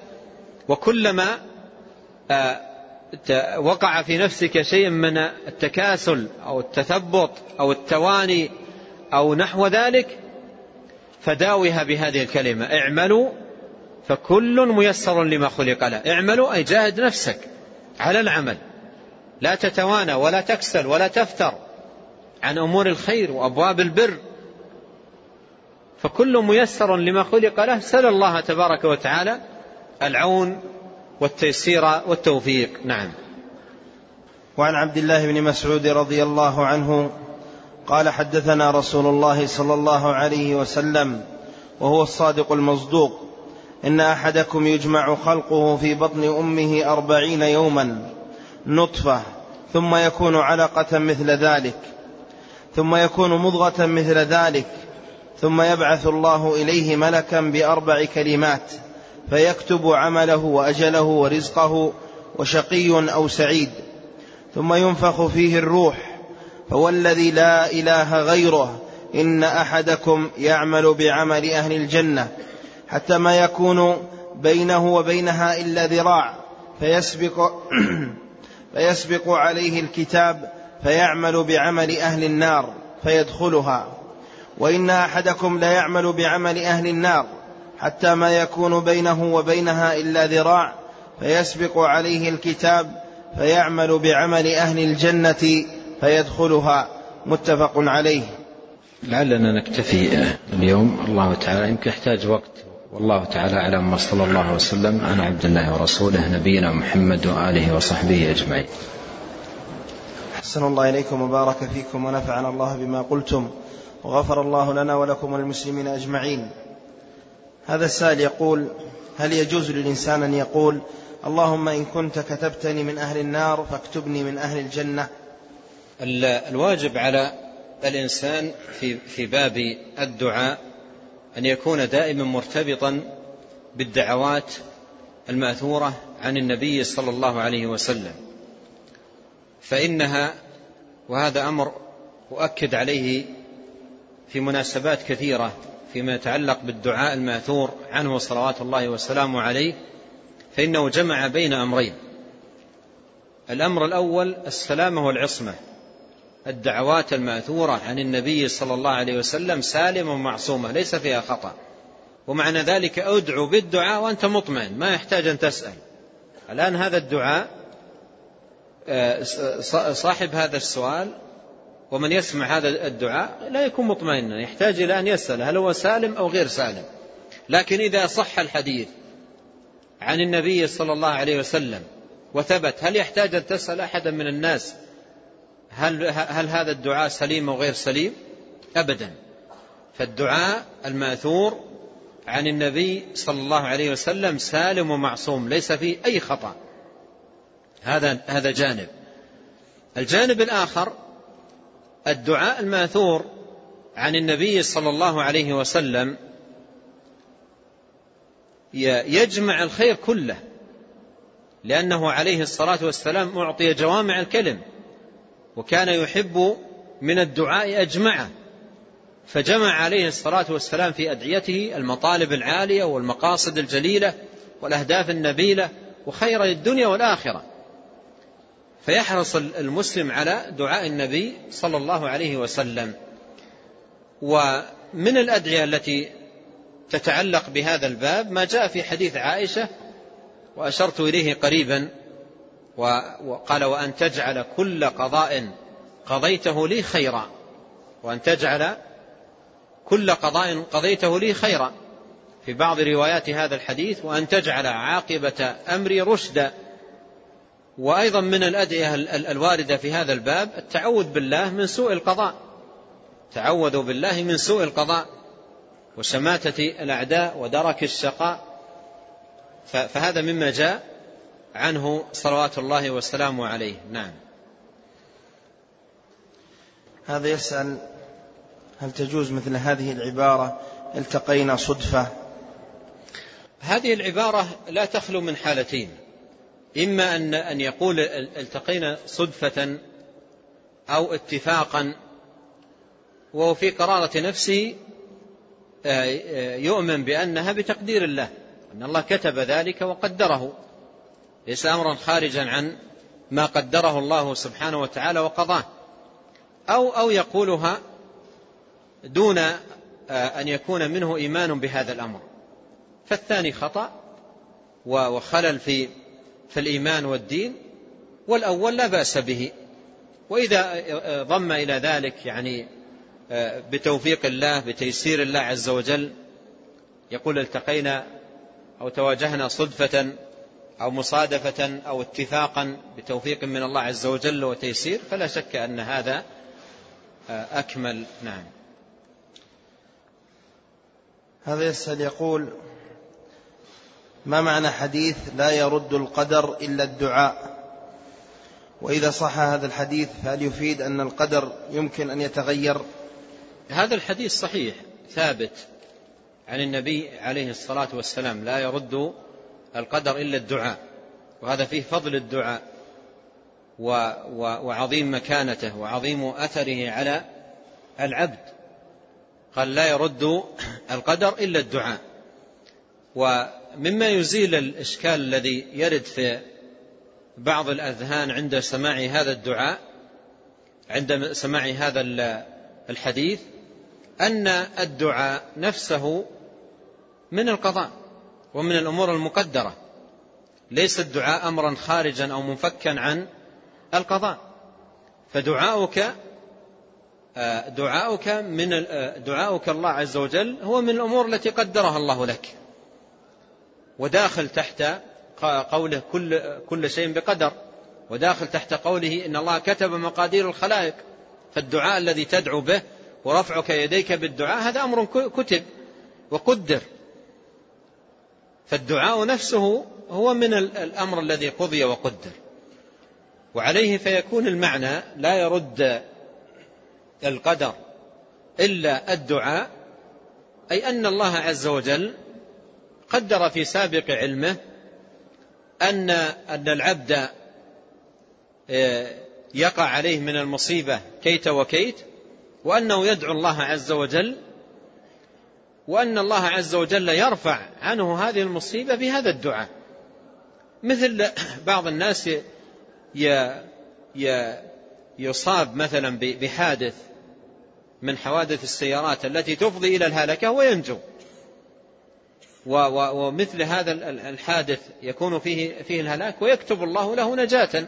[0.69, 1.27] وكلما
[2.31, 2.61] آه،
[3.59, 8.51] وقع في نفسك شيء من التكاسل أو التثبط أو التواني
[9.13, 10.19] أو نحو ذلك
[11.21, 12.65] فداوها بهذه الكلمة.
[12.65, 13.31] اعملوا
[14.09, 15.97] فكل ميسر لما خلق له.
[15.97, 17.39] اعملوا أي جاهد نفسك
[18.01, 18.57] على العمل.
[19.41, 21.55] لا تتوانى ولا تكسل ولا تفتر
[22.43, 24.15] عن أمور الخير وأبواب البر.
[26.03, 29.41] فكل ميسر لما خلق له سل الله تبارك وتعالى
[30.03, 30.61] العون
[31.21, 32.71] والتيسير والتوفيق.
[32.85, 33.13] نعم.
[34.57, 37.11] وعن عبد الله بن مسعود رضي الله عنه
[37.87, 41.25] قال حدثنا رسول الله صلى الله عليه وسلم
[41.81, 43.31] وهو الصادق المصدوق.
[43.85, 48.11] إن أحدكم يجمع خلقه في بطن أمه أربعين يوما
[48.67, 49.23] نطفة
[49.73, 51.79] ثم يكون علقة مثل ذلك
[52.77, 54.67] ثم يكون مضغة مثل ذلك
[55.41, 58.73] ثم يبعث الله إليه ملكا بأربع كلمات
[59.31, 61.93] فيكتب عمله وأجله ورزقه
[62.39, 63.71] وشقي أو سعيد
[64.55, 66.19] ثم ينفخ فيه الروح
[66.71, 68.81] فوالذي لا إله غيره
[69.15, 72.29] إن أحدكم يعمل بعمل أهل الجنة
[72.89, 73.97] حتى ما يكون
[74.35, 76.35] بينه وبينها إلا ذراع
[76.81, 77.53] فيسبق
[78.75, 80.53] فيسبق عليه الكتاب
[80.83, 82.73] فيعمل بعمل أهل النار
[83.03, 84.00] فيدخلها.
[84.61, 87.27] وإن أحدكم ليعمل بعمل أهل النار
[87.79, 90.75] حتى ما يكون بينه وبينها إلا ذراع
[91.21, 93.03] فيسبق عليه الكتاب
[93.39, 95.65] فيعمل بعمل أهل الجنة
[96.01, 96.89] فيدخلها.
[97.27, 98.23] متفق عليه.
[99.03, 101.05] لعلنا نكتفي اليوم.
[101.09, 102.51] الله تعالى يمكن يحتاج وقت.
[102.93, 103.93] والله تعالى أعلم.
[103.93, 108.67] وصلى الله وسلم على عبد الله ورسوله نبينا محمد وآله وصحبه أجمعين.
[110.37, 113.51] أحسن الله إليكم وبارك فيكم ونفعنا الله بما قلتم.
[114.05, 116.51] وغفر الله لنا ولكم وللمسلمين أجمعين.
[117.67, 118.69] هذا السائل يقول
[119.19, 120.81] هل يجوز للإنسان أن يقول
[121.27, 125.09] اللهم إن كنت كتبتني من أهل النار فاكتبني من أهل الجنة؟
[126.51, 127.33] الواجب على
[127.85, 128.51] الإنسان
[128.81, 130.59] في, في باب الدعاء
[131.39, 133.01] أن يكون دائما مرتبطا
[133.77, 134.53] بالدعوات
[135.29, 138.15] المأثورة عن النبي صلى الله عليه وسلم.
[139.63, 140.35] فإنها
[141.09, 141.73] وهذا أمر
[142.33, 143.25] أؤكد عليه
[144.33, 145.53] في مناسبات كثيرة
[145.93, 149.75] فيما يتعلق بالدعاء الماثور عنه صلوات الله وسلامه عليه
[150.57, 151.95] فإنه جمع بين أمرين.
[153.51, 155.55] الأمر الأول السلامة والعصمة
[156.47, 161.55] الدعوات الماثورة عن النبي صلى الله عليه وسلم سالمة ومعصومة ليس فيها خطأ.
[162.27, 165.75] ومعنى ذلك أدعو بالدعاء وأنت مطمئن ما يحتاج أن تسأل.
[166.51, 167.49] الآن هذا الدعاء
[168.89, 169.23] آه،
[169.93, 171.09] صاحب هذا السؤال
[171.91, 176.29] ومن يسمع هذا الدعاء لا يكون مطمئنا يحتاج إلى أن يسأل هل هو سالم أو
[176.29, 176.85] غير سالم.
[177.49, 178.89] لكن إذا صح الحديث
[180.01, 181.83] عن النبي صلى الله عليه وسلم
[182.35, 184.75] وثبت هل يحتاج أن تسأل أحدا من الناس
[185.71, 188.13] هل, هل هذا الدعاء سليم أو غير سليم؟
[188.77, 189.11] أبدا.
[189.99, 191.61] فالدعاء الماثور
[192.27, 196.57] عن النبي صلى الله عليه وسلم سالم ومعصوم ليس فيه أي خطأ.
[197.83, 198.89] هذا هذا جانب.
[199.97, 200.93] الجانب الآخر
[202.09, 203.25] الدعاء الماثور
[203.97, 206.17] عن النبي صلى الله عليه وسلم
[208.75, 210.37] يجمع الخير كله
[211.65, 214.61] لأنه عليه الصلاة والسلام أعطي جوامع الكلم
[215.57, 216.57] وكان يحب
[217.03, 218.31] من الدعاء أجمعه
[219.27, 224.15] فجمع عليه الصلاة والسلام في أدعيته المطالب العالية والمقاصد الجليلة
[224.63, 225.69] والأهداف النبيلة
[226.07, 227.45] وخير الدنيا والآخرة.
[228.87, 232.95] فيحرص المسلم على دعاء النبي صلى الله عليه وسلم.
[234.23, 236.13] ومن الأدعية التي
[236.91, 239.69] تتعلق بهذا الباب ما جاء في حديث عائشة
[240.57, 241.89] وأشرت إليه قريبا
[243.25, 245.49] وقال وأن تجعل كل قضاء
[246.07, 247.31] قضيته لي خيرا.
[248.03, 248.77] وأن تجعل
[249.85, 251.73] كل قضاء قضيته لي خيرا.
[252.47, 256.53] في بعض روايات هذا الحديث وأن تجعل عاقبة أمري رشدا.
[257.81, 258.95] وأيضا من الأدعية
[259.31, 262.35] الواردة في هذا الباب التعوذ بالله من سوء القضاء.
[263.35, 265.07] تعوذوا بالله من سوء القضاء
[265.97, 268.45] وشماتة الأعداء ودرك الشقاء.
[269.65, 270.83] فهذا مما جاء
[271.55, 273.75] عنه صلوات الله وسلامه عليه.
[273.91, 274.13] نعم.
[277.07, 277.77] هذا يسأل
[278.81, 280.61] هل تجوز مثل هذه العبارة
[280.95, 282.07] التقينا صدفة؟
[283.61, 286.00] هذه العبارة لا تخلو من حالتين.
[286.77, 288.01] إما أن أن يقول
[288.37, 289.79] التقينا صدفة
[290.89, 291.95] أو اتفاقا
[293.35, 294.77] وهو في قرارة نفسه
[295.87, 298.29] آه، آه، يؤمن بأنها بتقدير الله
[298.75, 300.53] أن الله كتب ذلك وقدره
[301.47, 302.77] ليس أمرا خارجا عن
[303.31, 305.65] ما قدره الله سبحانه وتعالى وقضاه.
[306.69, 307.79] أو أو يقولها
[309.05, 309.61] دون آه،
[310.11, 312.21] أن يكون منه إيمان بهذا الأمر.
[313.07, 313.93] فالثاني خطأ
[314.87, 315.89] وخلل في
[316.51, 317.55] في الإيمان والدين
[318.29, 319.53] والأول لا بأس به.
[320.31, 322.67] وإذا آه، ضم إلى ذلك يعني
[323.31, 326.13] آه، بتوفيق الله بتيسير الله عز وجل
[327.11, 328.07] يقول التقينا
[328.81, 330.13] أو تواجهنا صدفة
[330.81, 336.25] أو مصادفة أو اتفاقا بتوفيق من الله عز وجل وتيسير فلا شك أن هذا
[337.31, 338.05] أكمل.
[338.23, 338.45] نعم.
[341.45, 342.53] هذا يسأل يقول
[344.27, 347.61] ما معنى حديث لا يرد القدر إلا الدعاء؟
[348.83, 352.81] وإذا صح هذا الحديث فهل يفيد أن القدر يمكن أن يتغير؟
[353.69, 354.75] هذا الحديث صحيح
[355.11, 355.67] ثابت
[356.49, 359.13] عن النبي عليه الصلاة والسلام لا يرد
[359.77, 360.79] القدر إلا الدعاء
[361.43, 362.63] وهذا فيه فضل الدعاء
[363.79, 367.25] وعظيم مكانته وعظيم أثره على
[368.01, 368.39] العبد.
[369.57, 370.45] قال لا يرد
[370.91, 372.01] القدر إلا الدعاء.
[373.77, 376.41] ومما يزيل الإشكال الذي يرد في
[377.39, 379.79] بعض الأذهان عند سماع هذا الدعاء
[380.91, 382.01] عند سماع هذا
[382.91, 383.41] الحديث
[384.21, 384.47] أن
[384.79, 386.25] الدعاء نفسه
[387.33, 387.91] من القضاء
[388.55, 389.77] ومن الأمور المقدرة.
[390.71, 393.27] ليس الدعاء أمرا خارجا أو منفكا عن
[393.95, 394.39] القضاء.
[395.33, 396.15] فدعاؤك
[397.69, 398.85] دعاؤك من
[399.27, 402.60] دعاؤك الله عز وجل هو من الأمور التي قدرها الله لك.
[404.01, 404.83] وداخل تحت
[405.71, 407.53] قوله كل, كل شيء بقدر.
[408.11, 410.95] وداخل تحت قوله إن الله كتب مقادير الخلائق
[411.55, 412.83] فالدعاء الذي تدعو به
[413.25, 415.63] ورفعك يديك بالدعاء هذا أمر كتب
[416.31, 416.81] وقدر.
[418.67, 422.31] فالدعاء نفسه هو من الأمر الذي قضي وقدر.
[423.55, 426.03] وعليه فيكون المعنى لا يرد
[427.25, 427.75] القدر
[428.61, 429.71] إلا الدعاء
[430.71, 432.15] أي أن الله عز وجل
[433.11, 434.57] قدر في سابق علمه
[435.83, 436.11] أن
[436.51, 437.29] أن العبد
[438.71, 439.07] آه،
[439.55, 441.97] يقع عليه من المصيبة كيت وكيت
[442.65, 444.37] وأنه يدعو الله عز وجل
[445.89, 449.69] وأن الله عز وجل يرفع عنه هذه المصيبة بهذا الدعاء.
[450.83, 451.27] مثل
[451.67, 452.31] بعض الناس
[455.19, 456.95] يصاب مثلا بحادث
[458.03, 460.99] من حوادث السيارات التي تفضي إلى الهلكة وينجو.
[462.67, 467.87] ومثل هذا الحادث يكون فيه, فيه الهلاك ويكتب الله له نجاة.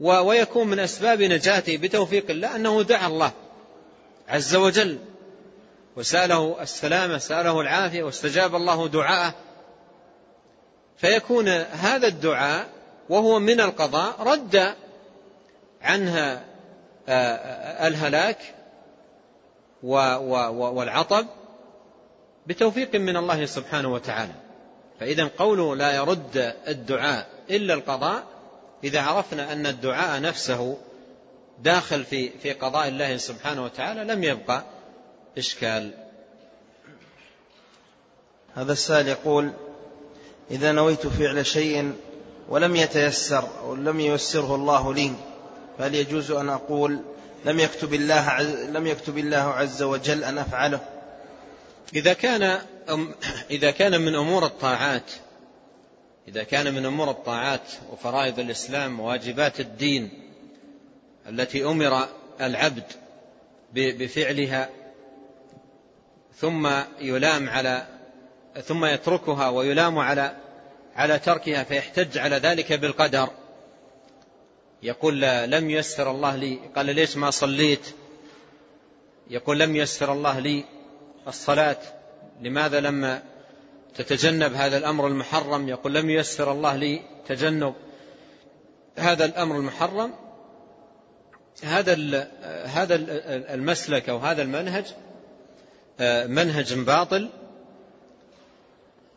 [0.00, 3.32] ويكون من أسباب نجاته بتوفيق الله أنه دعا الله
[4.28, 4.98] عز وجل
[5.96, 9.34] وسأله السلامة سأله العافية واستجاب الله دعاءه.
[10.96, 12.68] فيكون هذا الدعاء
[13.08, 14.74] وهو من القضاء رد
[15.82, 16.44] عنها
[17.88, 18.38] الهلاك
[19.82, 21.26] والعطب
[22.46, 24.32] بتوفيق من الله سبحانه وتعالى.
[25.00, 28.24] فإذا قوله لا يرد الدعاء إلا القضاء.
[28.84, 30.76] إذا عرفنا أن الدعاء نفسه
[31.62, 34.64] داخل في في قضاء الله سبحانه وتعالى لم يبقى
[35.38, 35.90] إشكال.
[38.54, 39.52] هذا السائل يقول
[40.50, 41.92] إذا نويت فعل شيء
[42.48, 45.12] ولم يتيسر أو لم ييسره الله لي
[45.78, 47.00] فهل يجوز أن أقول
[47.44, 50.80] لم يكتب الله لم يكتب الله عز وجل أن أفعله؟
[51.94, 52.58] إذا كان
[53.50, 55.10] إذا كان من أمور الطاعات
[56.28, 60.10] إذا كان من أمور الطاعات وفرائض الإسلام وواجبات الدين
[61.28, 62.08] التي أمر
[62.40, 62.84] العبد
[63.72, 64.70] بفعلها
[66.36, 67.86] ثم يلام على
[68.64, 70.36] ثم يتركها ويلام على
[70.96, 73.30] على تركها فيحتج على ذلك بالقدر.
[74.82, 76.58] يقول لم يسر الله لي.
[76.76, 77.94] قال ليش ما صليت؟
[79.30, 80.64] يقول لم يسر الله لي
[81.26, 81.78] الصلاة.
[82.40, 83.22] لماذا لما
[83.94, 87.74] تتجنب هذا الأمر المحرم؟ يقول لم يسر الله لي تجنب
[88.98, 90.12] هذا الأمر المحرم.
[91.62, 91.94] هذا
[92.64, 92.94] هذا
[93.54, 94.84] المسلك أو هذا المنهج
[96.00, 97.28] آه، منهج باطل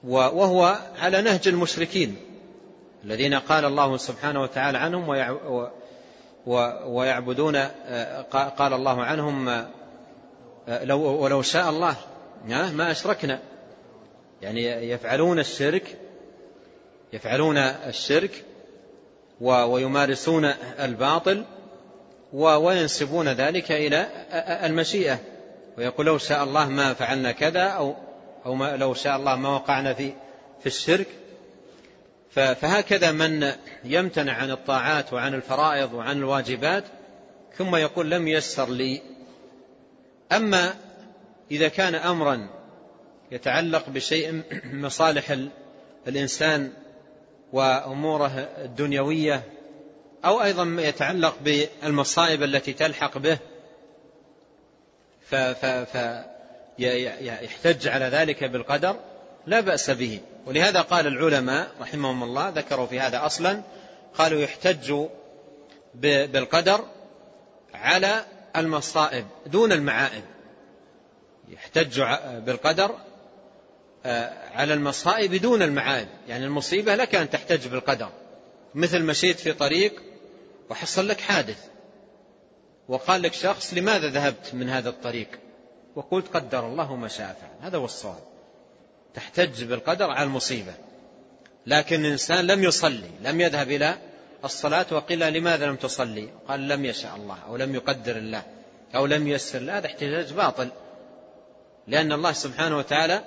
[0.03, 2.15] وهو على نهج المشركين
[3.03, 5.09] الذين قال الله سبحانه وتعالى عنهم
[6.85, 8.21] ويعبدون آه،
[8.57, 9.67] قال الله عنهم آه،
[10.69, 11.95] لو ولو شاء الله.
[12.47, 13.39] ما أشركنا.
[14.41, 15.97] يعني يفعلون الشرك
[17.13, 18.45] يفعلون الشرك
[19.41, 20.45] ويمارسون
[20.79, 21.45] الباطل
[22.33, 24.07] وينسبون ذلك إلى
[24.65, 25.19] المشيئة.
[25.77, 27.95] ويقول لو شاء الله ما فعلنا كذا أو
[28.45, 30.13] أو ما لو شاء الله ما وقعنا في
[30.59, 31.07] في الشرك.
[32.31, 33.51] فهكذا من
[33.83, 36.83] يمتنع عن الطاعات وعن الفرائض وعن الواجبات
[37.57, 39.01] ثم يقول لم يسر لي
[40.31, 40.75] أما
[41.51, 42.49] إذا كان أمرا
[43.31, 44.43] يتعلق بشيء
[44.73, 45.37] مصالح
[46.07, 46.71] الإنسان
[47.53, 49.43] وأموره الدنيوية
[50.25, 53.37] أو أيضا يتعلق بالمصائب التي تلحق به
[56.77, 58.95] فيحتج على ذلك بالقدر
[59.47, 60.19] لا بأس به.
[60.45, 63.61] ولهذا قال العلماء رحمهم الله ذكروا في هذا أصلا
[64.17, 64.93] قالوا يحتج
[65.95, 66.85] بالقدر
[67.73, 68.25] على
[68.59, 70.23] المصائب دون المعائب.
[71.49, 72.01] يحتج
[72.45, 72.95] بالقدر
[74.05, 76.07] آه، على المصائب دون المعائب.
[76.27, 78.09] يعني المصيبة لك أن تحتج بالقدر.
[78.75, 80.01] مثل مشيت في طريق
[80.69, 81.65] وحصل لك حادث.
[82.87, 85.27] وقال لك شخص لماذا ذهبت من هذا الطريق؟
[85.95, 87.67] وقلت قدر الله ما شاء فعل.
[87.67, 88.23] هذا هو الصواب.
[89.13, 90.73] تحتج بالقدر على المصيبة.
[91.65, 93.97] لكن الإنسان لم يصلي لم يذهب إلى
[94.43, 98.43] الصلاة وقيل لماذا لم تصلي؟ قال لم يشاء الله أو لم يقدر الله
[98.95, 100.69] أو لم يسر هذا احتجاج باطل.
[101.87, 103.23] لأن الله سبحانه وتعالى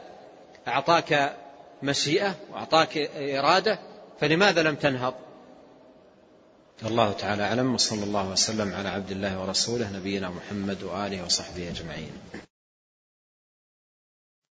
[0.68, 1.36] أعطاك
[1.82, 3.78] مشيئة وأعطاك إرادة
[4.20, 5.14] فلماذا لم تنهض؟
[6.86, 7.74] الله تعالى أعلم.
[7.74, 12.12] وصلى الله وسلم على عبد الله ورسوله نبينا محمد وآله وصحبه أجمعين.